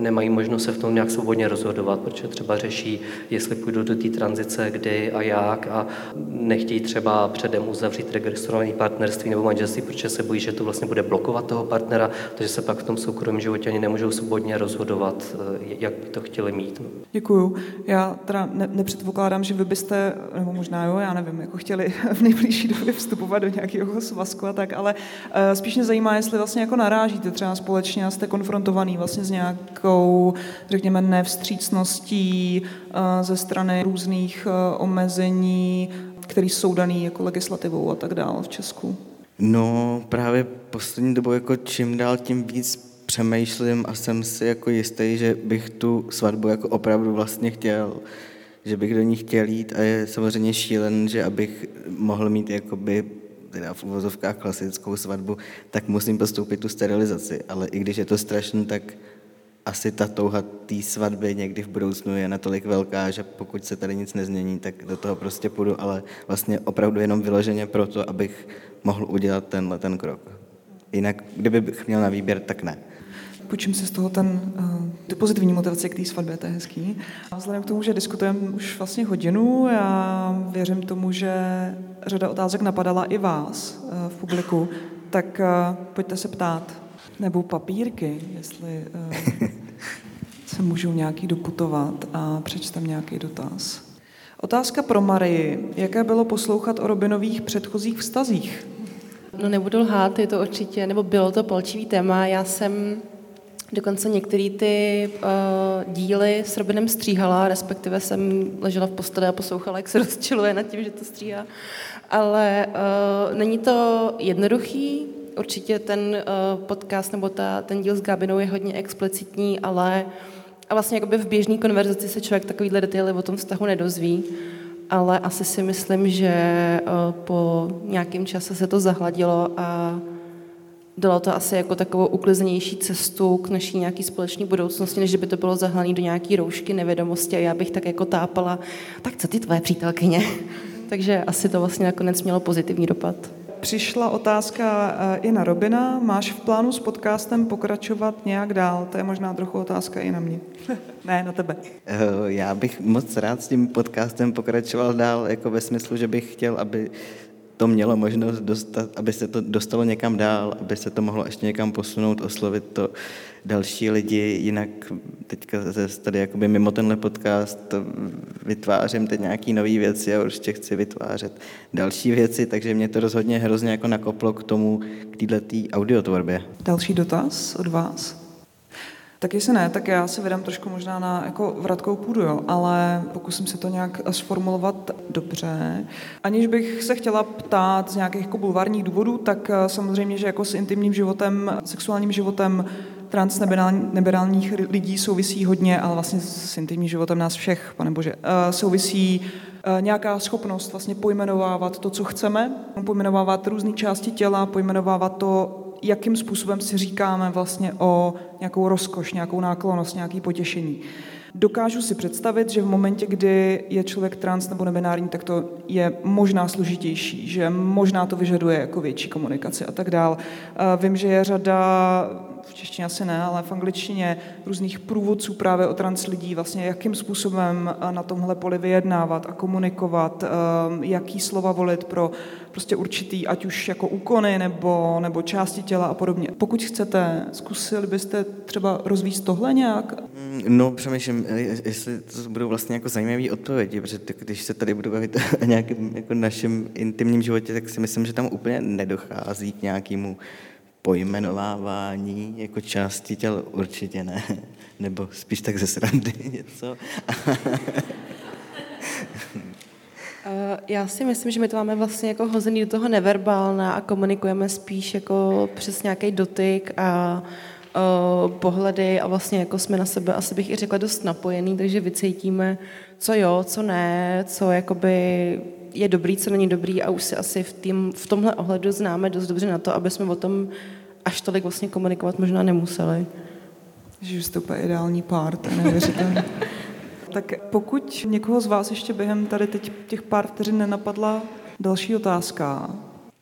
nemají 0.00 0.30
možnost 0.30 0.64
se 0.64 0.72
v 0.72 0.78
tom 0.78 0.94
nějak 0.94 1.10
svobodně 1.10 1.48
rozhodovat, 1.48 2.00
protože 2.00 2.28
třeba 2.28 2.56
řeší, 2.56 3.00
jestli 3.30 3.54
půjdou 3.54 3.82
do 3.82 3.94
té 3.94 4.08
tranzice, 4.08 4.70
kdy 4.70 5.12
a 5.12 5.22
jak 5.22 5.66
a 5.66 5.86
nechtějí 6.28 6.80
třeba 6.80 7.28
předem 7.28 7.68
uzavřít 7.68 8.12
registrované 8.12 8.72
partnerství 8.72 9.30
nebo 9.30 9.42
manželství, 9.42 9.82
protože 9.82 10.08
se 10.08 10.22
bojí, 10.22 10.40
že 10.40 10.52
to 10.52 10.64
vlastně 10.64 10.86
bude 10.88 11.02
blokovat 11.02 11.46
toho 11.46 11.64
partnera, 11.64 12.10
takže 12.34 12.48
se 12.48 12.62
pak 12.62 12.78
v 12.78 12.82
tom 12.82 12.96
soukromém 12.96 13.40
životě 13.40 13.70
ani 13.70 13.78
nemůžou 13.78 14.10
svobodně 14.10 14.58
rozhodovat, 14.58 15.36
e, 15.60 15.74
jak 15.78 15.92
by 15.92 16.06
to 16.06 16.20
chtěli 16.20 16.52
mít. 16.52 16.82
Děkuju. 17.12 17.56
Já 17.86 18.18
teda 18.24 18.48
ne, 18.52 18.68
nepředpokládám, 18.72 19.44
že 19.44 19.54
vy 19.54 19.64
byste, 19.64 20.14
nebo 20.34 20.52
možná 20.52 20.84
jo, 20.84 20.98
já 20.98 21.14
nevím, 21.14 21.47
jako 21.48 21.58
chtěli 21.58 21.92
v 22.12 22.22
nejbližší 22.22 22.68
době 22.68 22.92
vstupovat 22.92 23.38
do 23.38 23.48
nějakého 23.48 24.00
svazku 24.00 24.46
a 24.46 24.52
tak, 24.52 24.72
ale 24.72 24.94
uh, 24.94 25.54
spíš 25.54 25.74
mě 25.74 25.84
zajímá, 25.84 26.16
jestli 26.16 26.38
vlastně 26.38 26.62
jako 26.62 26.76
narážíte 26.76 27.30
třeba 27.30 27.54
společně 27.54 28.06
a 28.06 28.10
jste 28.10 28.26
konfrontovaný 28.26 28.96
vlastně 28.96 29.24
s 29.24 29.30
nějakou, 29.30 30.34
řekněme, 30.70 31.02
nevstřícností 31.02 32.62
uh, 32.62 33.22
ze 33.22 33.36
strany 33.36 33.82
různých 33.82 34.46
uh, 34.46 34.82
omezení, 34.82 35.88
které 36.20 36.46
jsou 36.46 36.74
dané 36.74 36.98
jako 36.98 37.24
legislativou 37.24 37.90
a 37.90 37.94
tak 37.94 38.14
dále 38.14 38.42
v 38.42 38.48
Česku. 38.48 38.96
No 39.38 40.02
právě 40.08 40.44
poslední 40.44 41.14
dobou 41.14 41.32
jako 41.32 41.56
čím 41.56 41.96
dál 41.96 42.16
tím 42.16 42.44
víc 42.44 42.88
přemýšlím 43.06 43.84
a 43.88 43.94
jsem 43.94 44.24
si 44.24 44.44
jako 44.44 44.70
jistý, 44.70 45.18
že 45.18 45.36
bych 45.44 45.70
tu 45.70 46.06
svatbu 46.10 46.48
jako 46.48 46.68
opravdu 46.68 47.12
vlastně 47.12 47.50
chtěl, 47.50 47.96
že 48.68 48.76
bych 48.76 48.94
do 48.94 49.02
ní 49.02 49.16
chtěl 49.16 49.48
jít 49.48 49.72
a 49.76 49.82
je 49.82 50.06
samozřejmě 50.06 50.54
šílen, 50.54 51.08
že 51.08 51.24
abych 51.24 51.66
mohl 51.88 52.30
mít 52.30 52.50
jakoby 52.50 53.04
teda 53.50 53.74
v 53.74 53.84
uvozovkách 53.84 54.36
klasickou 54.36 54.96
svatbu, 54.96 55.36
tak 55.70 55.88
musím 55.88 56.18
postoupit 56.18 56.60
tu 56.60 56.68
sterilizaci, 56.68 57.42
ale 57.48 57.68
i 57.68 57.78
když 57.78 57.96
je 57.96 58.04
to 58.04 58.18
strašné, 58.18 58.64
tak 58.64 58.82
asi 59.66 59.92
ta 59.92 60.08
touha 60.08 60.42
té 60.42 60.82
svatby 60.82 61.34
někdy 61.34 61.62
v 61.62 61.68
budoucnu 61.68 62.16
je 62.16 62.28
natolik 62.28 62.66
velká, 62.66 63.10
že 63.10 63.22
pokud 63.22 63.64
se 63.64 63.76
tady 63.76 63.96
nic 63.96 64.14
nezmění, 64.14 64.58
tak 64.58 64.74
do 64.84 64.96
toho 64.96 65.16
prostě 65.16 65.50
půjdu, 65.50 65.80
ale 65.80 66.02
vlastně 66.26 66.60
opravdu 66.60 67.00
jenom 67.00 67.22
vyloženě 67.22 67.66
proto, 67.66 68.10
abych 68.10 68.48
mohl 68.84 69.06
udělat 69.08 69.48
tenhle 69.48 69.78
ten 69.78 69.98
krok. 69.98 70.20
Jinak, 70.92 71.24
kdybych 71.36 71.86
měl 71.86 72.00
na 72.00 72.08
výběr, 72.08 72.40
tak 72.40 72.62
ne. 72.62 72.78
Počím 73.48 73.74
si 73.74 73.86
z 73.86 73.90
toho 73.90 74.08
ten, 74.08 74.40
uh, 74.58 74.88
tu 75.06 75.16
pozitivní 75.16 75.52
motivaci 75.52 75.88
k 75.88 75.94
té 75.94 76.04
svatbě, 76.04 76.36
to 76.36 76.46
je 76.46 76.52
hezký. 76.52 76.96
A 77.30 77.36
vzhledem 77.36 77.62
k 77.62 77.66
tomu, 77.66 77.82
že 77.82 77.94
diskutujeme 77.94 78.38
už 78.38 78.78
vlastně 78.78 79.06
hodinu, 79.06 79.68
já 79.72 80.34
věřím 80.50 80.82
tomu, 80.82 81.12
že 81.12 81.34
řada 82.06 82.28
otázek 82.28 82.60
napadala 82.60 83.04
i 83.04 83.18
vás 83.18 83.78
uh, 83.82 83.90
v 84.08 84.16
publiku, 84.16 84.68
tak 85.10 85.40
uh, 85.40 85.76
pojďte 85.92 86.16
se 86.16 86.28
ptát. 86.28 86.72
Nebo 87.20 87.42
papírky, 87.42 88.20
jestli 88.36 88.84
uh, 89.40 89.48
se 90.46 90.62
můžou 90.62 90.92
nějaký 90.92 91.26
doputovat 91.26 92.04
a 92.12 92.40
přečtem 92.40 92.86
nějaký 92.86 93.18
dotaz. 93.18 93.82
Otázka 94.40 94.82
pro 94.82 95.00
Marii. 95.00 95.72
Jaké 95.76 96.04
bylo 96.04 96.24
poslouchat 96.24 96.80
o 96.80 96.86
Robinových 96.86 97.42
předchozích 97.42 97.98
vztazích? 97.98 98.66
No 99.42 99.48
nebudu 99.48 99.78
lhát, 99.78 100.18
je 100.18 100.26
to 100.26 100.40
určitě, 100.40 100.86
nebo 100.86 101.02
bylo 101.02 101.32
to 101.32 101.44
palčivý 101.44 101.86
téma. 101.86 102.26
Já 102.26 102.44
jsem 102.44 102.96
dokonce 103.72 104.08
některé 104.08 104.50
ty 104.50 105.10
uh, 105.14 105.92
díly 105.92 106.42
s 106.46 106.56
Robinem 106.56 106.88
stříhala, 106.88 107.48
respektive 107.48 108.00
jsem 108.00 108.50
ležela 108.60 108.86
v 108.86 108.90
posteli 108.90 109.26
a 109.26 109.32
poslouchala, 109.32 109.78
jak 109.78 109.88
se 109.88 109.98
rozčiluje 110.04 110.54
nad 110.54 110.62
tím, 110.62 110.84
že 110.84 110.90
to 110.90 111.04
stříhá. 111.04 111.46
Ale 112.10 112.66
uh, 112.68 113.38
není 113.38 113.58
to 113.58 114.14
jednoduchý, 114.18 115.06
určitě 115.38 115.78
ten 115.78 116.00
uh, 116.00 116.64
podcast 116.64 117.12
nebo 117.12 117.28
ta, 117.28 117.62
ten 117.62 117.82
díl 117.82 117.96
s 117.96 118.02
Gabinou 118.02 118.38
je 118.38 118.46
hodně 118.46 118.74
explicitní, 118.74 119.60
ale 119.60 120.06
a 120.70 120.74
vlastně 120.74 120.96
jakoby 120.96 121.18
v 121.18 121.26
běžné 121.26 121.58
konverzaci 121.58 122.08
se 122.08 122.20
člověk 122.20 122.44
takovýhle 122.44 122.80
detaily 122.80 123.12
o 123.12 123.22
tom 123.22 123.36
vztahu 123.36 123.66
nedozví, 123.66 124.24
ale 124.90 125.18
asi 125.18 125.44
si 125.44 125.62
myslím, 125.62 126.10
že 126.10 126.34
uh, 126.82 127.12
po 127.12 127.68
nějakém 127.84 128.26
čase 128.26 128.54
se 128.54 128.66
to 128.66 128.80
zahladilo 128.80 129.50
a 129.56 129.98
dalo 130.98 131.20
to 131.20 131.36
asi 131.36 131.54
jako 131.54 131.74
takovou 131.74 132.06
ukliznější 132.06 132.76
cestu 132.76 133.36
k 133.36 133.48
naší 133.48 133.78
nějaký 133.78 134.02
společné 134.02 134.46
budoucnosti, 134.46 135.00
než 135.00 135.16
by 135.16 135.26
to 135.26 135.36
bylo 135.36 135.56
zahlané 135.56 135.92
do 135.92 136.02
nějaké 136.02 136.36
roušky 136.36 136.72
nevědomosti 136.72 137.36
a 137.36 137.38
já 137.38 137.54
bych 137.54 137.70
tak 137.70 137.86
jako 137.86 138.04
tápala, 138.04 138.58
tak 139.02 139.16
co 139.16 139.28
ty 139.28 139.40
tvoje 139.40 139.60
přítelkyně? 139.60 140.22
Takže 140.88 141.24
asi 141.26 141.48
to 141.48 141.60
vlastně 141.60 141.86
nakonec 141.86 142.22
mělo 142.22 142.40
pozitivní 142.40 142.86
dopad. 142.86 143.16
Přišla 143.60 144.10
otázka 144.10 144.96
eh, 144.98 145.18
i 145.22 145.32
na 145.32 145.44
Robina. 145.44 145.98
Máš 145.98 146.32
v 146.32 146.40
plánu 146.40 146.72
s 146.72 146.78
podcastem 146.78 147.46
pokračovat 147.46 148.26
nějak 148.26 148.54
dál? 148.54 148.88
To 148.92 148.98
je 148.98 149.04
možná 149.04 149.34
trochu 149.34 149.58
otázka 149.58 150.00
i 150.00 150.10
na 150.10 150.20
mě. 150.20 150.40
ne, 151.04 151.22
na 151.22 151.32
tebe. 151.32 151.56
Eh, 151.86 151.98
já 152.26 152.54
bych 152.54 152.80
moc 152.80 153.16
rád 153.16 153.42
s 153.42 153.48
tím 153.48 153.68
podcastem 153.68 154.32
pokračoval 154.32 154.94
dál, 154.94 155.26
jako 155.28 155.50
ve 155.50 155.60
smyslu, 155.60 155.96
že 155.96 156.08
bych 156.08 156.32
chtěl, 156.32 156.56
aby 156.58 156.90
to 157.58 157.66
mělo 157.66 157.96
možnost 157.96 158.40
dostat, 158.40 158.90
aby 158.96 159.12
se 159.12 159.28
to 159.28 159.40
dostalo 159.40 159.84
někam 159.84 160.16
dál, 160.16 160.54
aby 160.60 160.76
se 160.76 160.90
to 160.90 161.02
mohlo 161.02 161.24
ještě 161.26 161.46
někam 161.46 161.72
posunout, 161.72 162.20
oslovit 162.20 162.64
to 162.72 162.90
další 163.44 163.90
lidi, 163.90 164.38
jinak 164.42 164.68
teďka 165.26 165.58
tady 166.02 166.18
jakoby 166.18 166.48
mimo 166.48 166.70
tenhle 166.70 166.96
podcast 166.96 167.74
vytvářím 168.46 169.06
teď 169.06 169.20
nějaký 169.20 169.52
nové 169.52 169.78
věci 169.78 170.16
a 170.16 170.22
určitě 170.22 170.52
chci 170.52 170.76
vytvářet 170.76 171.40
další 171.74 172.10
věci, 172.10 172.46
takže 172.46 172.74
mě 172.74 172.88
to 172.88 173.00
rozhodně 173.00 173.38
hrozně 173.38 173.70
jako 173.70 173.88
nakoplo 173.88 174.32
k 174.32 174.42
tomu, 174.42 174.80
k 175.10 175.26
této 175.26 175.56
audiotvorbě. 175.72 176.42
Další 176.64 176.94
dotaz 176.94 177.56
od 177.56 177.66
vás? 177.66 178.27
Tak 179.20 179.34
jestli 179.34 179.52
ne, 179.52 179.68
tak 179.68 179.88
já 179.88 180.08
se 180.08 180.22
vydám 180.22 180.42
trošku 180.42 180.70
možná 180.70 180.98
na 180.98 181.22
jako 181.24 181.56
vratkou 181.58 181.96
půdu, 181.96 182.22
jo, 182.22 182.40
ale 182.48 183.02
pokusím 183.12 183.46
se 183.46 183.58
to 183.58 183.68
nějak 183.68 184.00
sformulovat 184.10 184.90
dobře. 185.10 185.84
Aniž 186.24 186.46
bych 186.46 186.82
se 186.82 186.94
chtěla 186.94 187.22
ptát 187.22 187.90
z 187.90 187.96
nějakých 187.96 188.22
jako 188.22 188.38
bulvárních 188.38 188.82
důvodů, 188.82 189.18
tak 189.18 189.50
eh, 189.50 189.68
samozřejmě, 189.68 190.18
že 190.18 190.26
jako 190.26 190.44
s 190.44 190.54
intimním 190.54 190.92
životem, 190.92 191.60
sexuálním 191.64 192.12
životem 192.12 192.64
transneberálních 193.08 194.54
lidí 194.70 194.98
souvisí 194.98 195.44
hodně, 195.44 195.80
ale 195.80 195.94
vlastně 195.94 196.20
s 196.20 196.56
intimním 196.56 196.88
životem 196.88 197.18
nás 197.18 197.34
všech, 197.34 197.74
pane 197.76 197.90
Bože, 197.90 198.12
eh, 198.22 198.52
souvisí 198.52 199.20
eh, 199.64 199.82
nějaká 199.82 200.18
schopnost 200.18 200.72
vlastně 200.72 200.94
pojmenovávat 200.94 201.78
to, 201.78 201.90
co 201.90 202.04
chceme, 202.04 202.52
pojmenovávat 202.84 203.46
různé 203.46 203.72
části 203.72 204.10
těla, 204.10 204.46
pojmenovávat 204.46 205.16
to, 205.16 205.64
jakým 205.82 206.16
způsobem 206.16 206.60
si 206.60 206.76
říkáme 206.76 207.30
vlastně 207.30 207.72
o 207.78 208.14
nějakou 208.40 208.68
rozkoš, 208.68 209.12
nějakou 209.12 209.40
náklonost, 209.40 209.94
nějaký 209.94 210.20
potěšení. 210.20 210.80
Dokážu 211.34 211.82
si 211.82 211.94
představit, 211.94 212.50
že 212.50 212.62
v 212.62 212.66
momentě, 212.66 213.06
kdy 213.06 213.64
je 213.68 213.84
člověk 213.84 214.16
trans 214.16 214.48
nebo 214.48 214.64
nebinární, 214.64 215.08
tak 215.08 215.24
to 215.24 215.44
je 215.68 215.92
možná 216.04 216.48
složitější, 216.48 217.28
že 217.28 217.50
možná 217.50 218.06
to 218.06 218.16
vyžaduje 218.16 218.58
jako 218.60 218.80
větší 218.80 219.08
komunikaci 219.08 219.64
a 219.64 219.72
tak 219.72 219.90
dál. 219.90 220.16
Vím, 220.80 220.96
že 220.96 221.08
je 221.08 221.24
řada 221.24 222.10
v 222.48 222.54
češtině 222.54 222.86
asi 222.86 223.04
ne, 223.04 223.22
ale 223.22 223.42
v 223.42 223.52
angličtině 223.52 224.18
různých 224.46 224.78
průvodců 224.78 225.34
právě 225.34 225.66
o 225.66 225.74
trans 225.74 226.06
lidí, 226.06 226.34
vlastně 226.34 226.64
jakým 226.64 226.94
způsobem 226.94 227.76
na 227.90 228.02
tomhle 228.02 228.34
poli 228.34 228.58
vyjednávat 228.58 229.26
a 229.26 229.32
komunikovat, 229.32 230.24
jaký 230.82 231.20
slova 231.20 231.52
volit 231.52 231.84
pro 231.84 232.10
prostě 232.50 232.76
určitý, 232.76 233.26
ať 233.26 233.44
už 233.44 233.68
jako 233.68 233.88
úkony 233.88 234.38
nebo, 234.38 234.98
nebo 235.00 235.22
části 235.22 235.62
těla 235.62 235.86
a 235.86 235.94
podobně. 235.94 236.28
Pokud 236.38 236.62
chcete, 236.62 237.26
zkusili 237.32 237.86
byste 237.86 238.24
třeba 238.24 238.80
rozvíjet 238.84 239.24
tohle 239.24 239.54
nějak? 239.54 239.94
No, 240.48 240.70
přemýšlím, 240.70 241.26
jestli 241.64 242.00
to 242.00 242.28
budou 242.28 242.48
vlastně 242.48 242.74
jako 242.74 242.88
zajímavé 242.88 243.30
odpovědi, 243.30 243.80
protože 243.80 243.98
když 244.18 244.42
se 244.42 244.54
tady 244.54 244.74
budu 244.74 244.90
bavit 244.90 245.16
o 245.42 245.44
nějakém 245.44 245.96
jako 245.96 246.14
našem 246.14 246.68
intimním 246.74 247.22
životě, 247.22 247.52
tak 247.52 247.68
si 247.68 247.80
myslím, 247.80 248.06
že 248.06 248.12
tam 248.12 248.28
úplně 248.32 248.60
nedochází 248.60 249.52
k 249.52 249.62
nějakému 249.62 250.16
pojmenovávání 250.82 252.34
jako 252.36 252.60
části 252.60 253.16
těl 253.16 253.44
určitě 253.52 254.04
ne, 254.04 254.22
nebo 254.80 255.08
spíš 255.12 255.40
tak 255.40 255.58
ze 255.58 255.66
srandy 255.66 256.12
něco. 256.32 256.76
Eh, 260.30 260.58
já 260.68 260.86
si 260.86 261.04
myslím, 261.04 261.32
že 261.32 261.40
my 261.40 261.48
to 261.48 261.56
máme 261.56 261.74
vlastně 261.74 262.08
jako 262.08 262.26
hozený 262.26 262.60
do 262.60 262.66
toho 262.66 262.88
neverbálna 262.88 263.72
a 263.72 263.80
komunikujeme 263.80 264.48
spíš 264.48 264.94
jako 264.94 265.48
přes 265.54 265.82
nějaký 265.82 266.10
dotyk 266.10 266.72
a 266.76 267.22
uh, 267.76 268.32
pohledy 268.32 269.00
a 269.00 269.06
vlastně 269.06 269.38
jako 269.38 269.58
jsme 269.58 269.76
na 269.76 269.84
sebe, 269.84 270.14
asi 270.14 270.34
bych 270.34 270.50
i 270.50 270.56
řekla, 270.56 270.78
dost 270.78 271.04
napojený, 271.04 271.56
takže 271.56 271.80
vycítíme, 271.80 272.58
co 272.98 273.14
jo, 273.14 273.44
co 273.46 273.62
ne, 273.62 274.24
co 274.28 274.52
jakoby 274.52 275.40
je 275.74 275.88
dobrý, 275.88 276.16
co 276.16 276.30
není 276.30 276.48
dobrý 276.48 276.82
a 276.82 276.90
už 276.90 277.02
si 277.02 277.16
asi 277.16 277.42
v, 277.42 277.52
tým, 277.52 277.92
v 277.96 278.06
tomhle 278.06 278.34
ohledu 278.34 278.72
známe 278.72 279.10
dost 279.10 279.26
dobře 279.26 279.50
na 279.50 279.58
to, 279.58 279.74
aby 279.74 279.90
jsme 279.90 280.04
o 280.04 280.16
tom 280.16 280.48
až 281.04 281.20
tolik 281.20 281.42
vlastně 281.42 281.68
komunikovat 281.68 282.18
možná 282.18 282.42
nemuseli. 282.42 283.06
Že 284.00 284.22
jste 284.22 284.38
úplně 284.38 284.62
ideální 284.62 285.02
pár, 285.02 285.36
to 285.36 285.50
je 285.50 285.56
neuvěřitelné. 285.56 286.24
tak 287.12 287.32
pokud 287.50 288.06
někoho 288.08 288.40
z 288.40 288.46
vás 288.46 288.70
ještě 288.70 288.92
během 288.92 289.26
tady 289.26 289.46
teď 289.46 289.72
těch 289.86 290.02
pár 290.02 290.26
vteřin 290.26 290.58
nenapadla 290.58 291.22
další 291.60 291.96
otázka, 291.96 292.70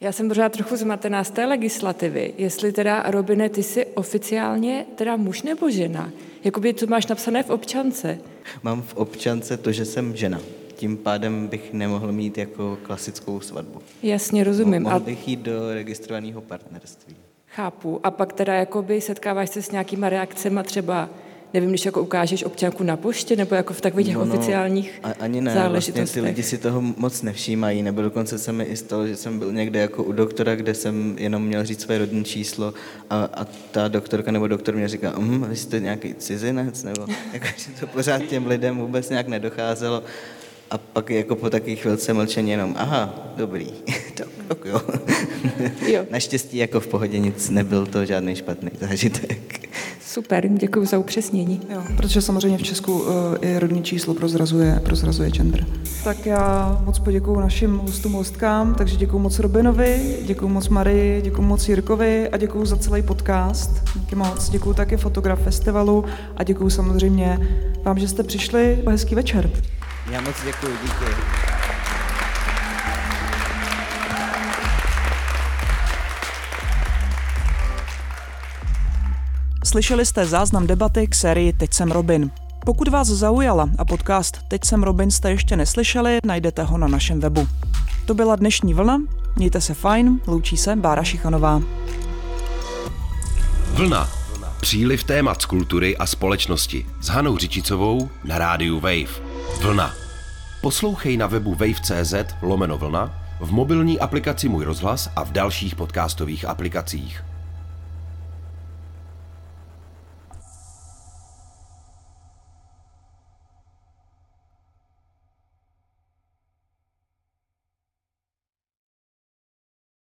já 0.01 0.13
jsem 0.13 0.29
pořád 0.29 0.53
trochu 0.53 0.77
zmatená 0.77 1.25
z 1.25 1.31
té 1.31 1.45
legislativy, 1.45 2.35
jestli 2.39 2.73
teda, 2.73 3.03
Robine, 3.11 3.49
ty 3.49 3.63
jsi 3.63 3.87
oficiálně 3.87 4.87
teda 4.95 5.17
muž 5.17 5.43
nebo 5.43 5.71
žena? 5.71 6.11
Jakoby, 6.45 6.75
co 6.75 6.87
máš 6.87 7.07
napsané 7.07 7.43
v 7.43 7.51
občance? 7.51 8.19
Mám 8.63 8.83
v 8.83 8.95
občance 8.95 9.57
to, 9.57 9.73
že 9.73 9.85
jsem 9.85 10.17
žena. 10.17 10.41
Tím 10.77 10.97
pádem 10.97 11.47
bych 11.49 11.73
nemohl 11.73 12.13
mít 12.13 12.39
jako 12.39 12.79
klasickou 12.83 13.41
svatbu. 13.41 13.83
Jasně, 14.03 14.45
rozumím. 14.45 14.83
Mohl 14.83 15.01
bych 15.01 15.29
jít 15.29 15.41
do 15.41 15.75
registrovaného 15.75 16.41
partnerství. 16.41 17.17
Chápu. 17.47 18.01
A 18.05 18.11
pak 18.11 18.33
teda 18.33 18.55
jakoby 18.55 19.01
setkáváš 19.01 19.51
se 19.51 19.63
s 19.63 19.71
nějakýma 19.71 20.09
reakcemi 20.09 20.61
třeba 20.65 21.09
nevím, 21.55 21.71
když 21.71 21.85
jako 21.87 22.03
ukážeš 22.03 22.45
občanku 22.45 22.83
na 22.85 22.97
poště, 22.97 23.37
nebo 23.37 23.55
jako 23.55 23.75
v 23.75 23.81
takových 23.81 24.07
těch 24.07 24.17
No, 24.17 24.25
no, 24.25 24.35
oficiálních 24.35 25.01
a- 25.03 25.13
Ani 25.21 25.41
ne, 25.41 25.55
záležitostech. 25.55 25.97
vlastně 26.03 26.23
ty 26.23 26.29
lidi 26.29 26.43
si 26.43 26.59
toho 26.59 26.81
moc 26.81 27.23
nevšímají, 27.23 27.83
nebo 27.83 28.03
dokonce 28.03 28.39
se 28.39 28.53
mi 28.53 28.65
i 28.65 28.77
stalo, 28.77 29.07
že 29.07 29.17
jsem 29.17 29.39
byl 29.39 29.53
někde 29.53 29.81
jako 29.81 30.03
u 30.03 30.13
doktora, 30.13 30.55
kde 30.57 30.75
jsem 30.75 31.17
jenom 31.19 31.45
měl 31.45 31.65
říct 31.65 31.81
své 31.81 31.99
rodní 31.99 32.25
číslo 32.25 32.75
a, 33.11 33.25
a 33.35 33.45
ta 33.71 33.89
doktorka 33.89 34.31
nebo 34.31 34.49
doktor 34.49 34.75
mě 34.75 34.89
říká, 34.89 35.15
hm, 35.19 35.45
vy 35.49 35.57
jste 35.57 35.81
nějaký 35.81 36.15
cizinec, 36.15 36.83
nebo 36.83 37.07
jako, 37.33 37.47
že 37.57 37.81
to 37.81 37.87
pořád 37.87 38.23
těm 38.23 38.47
lidem 38.47 38.79
vůbec 38.79 39.11
nějak 39.11 39.29
nedocházelo. 39.29 40.03
A 40.71 40.79
pak 40.79 41.11
jako 41.11 41.37
po 41.37 41.51
takové 41.51 41.75
chvilce 41.75 42.13
mlčení 42.13 42.51
jenom, 42.51 42.75
aha, 42.79 43.15
dobrý, 43.37 43.67
tak, 44.15 44.29
tak 44.49 44.59
jo. 44.65 44.81
Jo. 45.87 46.05
Naštěstí 46.11 46.57
jako 46.57 46.81
v 46.81 46.87
pohodě 46.87 47.19
nic, 47.19 47.51
nebyl 47.51 47.87
to 47.87 48.05
žádný 48.05 48.37
špatný 48.37 48.71
zážitek. 48.81 49.61
Super, 50.07 50.49
děkuji 50.49 50.87
za 50.87 50.99
upřesnění. 50.99 51.61
Jo, 51.69 51.83
protože 51.97 52.23
samozřejmě 52.23 52.59
v 52.59 52.63
Česku 52.63 52.99
uh, 52.99 53.09
i 53.41 53.59
rodní 53.59 53.83
číslo 53.83 54.15
prozrazuje, 54.15 54.81
prozrazuje 54.85 55.31
gender. 55.31 55.67
Tak 56.05 56.27
já 56.27 56.79
moc 56.85 56.99
poděkuju 56.99 57.41
našim 57.41 57.79
hostům, 57.79 58.13
hostkám, 58.13 58.75
takže 58.75 58.97
děkuju 58.97 59.23
moc 59.23 59.39
Robinovi, 59.39 60.17
děkuju 60.23 60.49
moc 60.49 60.69
Marii, 60.69 61.23
děkuju 61.23 61.43
moc 61.43 61.69
Jirkovi 61.69 62.29
a 62.29 62.37
děkuju 62.37 62.67
za 62.67 62.77
celý 62.77 63.03
podcast. 63.03 63.71
Díky 63.95 64.15
moc, 64.15 64.49
děkuju 64.49 64.75
taky 64.75 64.97
Fotograf 64.97 65.43
Festivalu 65.43 66.05
a 66.37 66.45
děkuju 66.45 66.71
samozřejmě 66.71 67.39
vám, 67.83 67.99
že 67.99 68.09
jste 68.09 68.23
přišli. 68.23 68.83
Hezký 68.89 69.15
večer. 69.15 69.51
Já 70.11 70.21
moc 70.21 70.37
děkuji, 70.45 70.79
díky. 70.83 71.05
Slyšeli 79.65 80.07
jste 80.07 80.27
záznam 80.27 80.67
debaty 80.67 81.07
k 81.07 81.15
sérii 81.15 81.53
Teď 81.53 81.75
jsem 81.75 81.91
Robin. 81.91 82.31
Pokud 82.65 82.89
vás 82.89 83.09
zaujala 83.09 83.69
a 83.79 83.85
podcast 83.85 84.39
Teď 84.49 84.65
jsem 84.65 84.83
Robin 84.83 85.11
jste 85.11 85.31
ještě 85.31 85.57
neslyšeli, 85.57 86.19
najdete 86.25 86.63
ho 86.63 86.79
na 86.79 86.89
našem 86.89 87.21
webu. 87.21 87.49
To 88.07 88.15
byla 88.15 88.37
dnešní 88.37 88.75
vlna, 88.75 89.03
mějte 89.37 89.61
se 89.61 89.75
fajn, 89.75 90.21
loučí 90.27 90.57
se 90.57 90.77
Bára 90.77 91.05
Šichanová. 91.05 91.63
Vlna. 93.73 94.09
Příliv 94.61 95.05
témat 95.05 95.43
z 95.43 95.45
kultury 95.45 95.97
a 95.97 96.07
společnosti 96.07 96.87
s 97.01 97.09
Hanou 97.09 97.39
Řičicovou 97.39 98.11
na 98.25 98.39
rádiu 98.39 98.81
Wave. 98.81 99.26
Vlna. 99.55 99.95
Poslouchej 100.61 101.17
na 101.17 101.27
webu 101.27 101.55
wave.cz 101.55 102.15
lomeno 102.43 102.79
vlna, 102.79 103.11
v 103.41 103.53
mobilní 103.53 104.01
aplikaci 104.01 104.49
Můj 104.49 104.65
rozhlas 104.65 105.11
a 105.17 105.25
v 105.25 105.33
dalších 105.33 105.75
podcastových 105.75 106.45
aplikacích. 106.45 107.26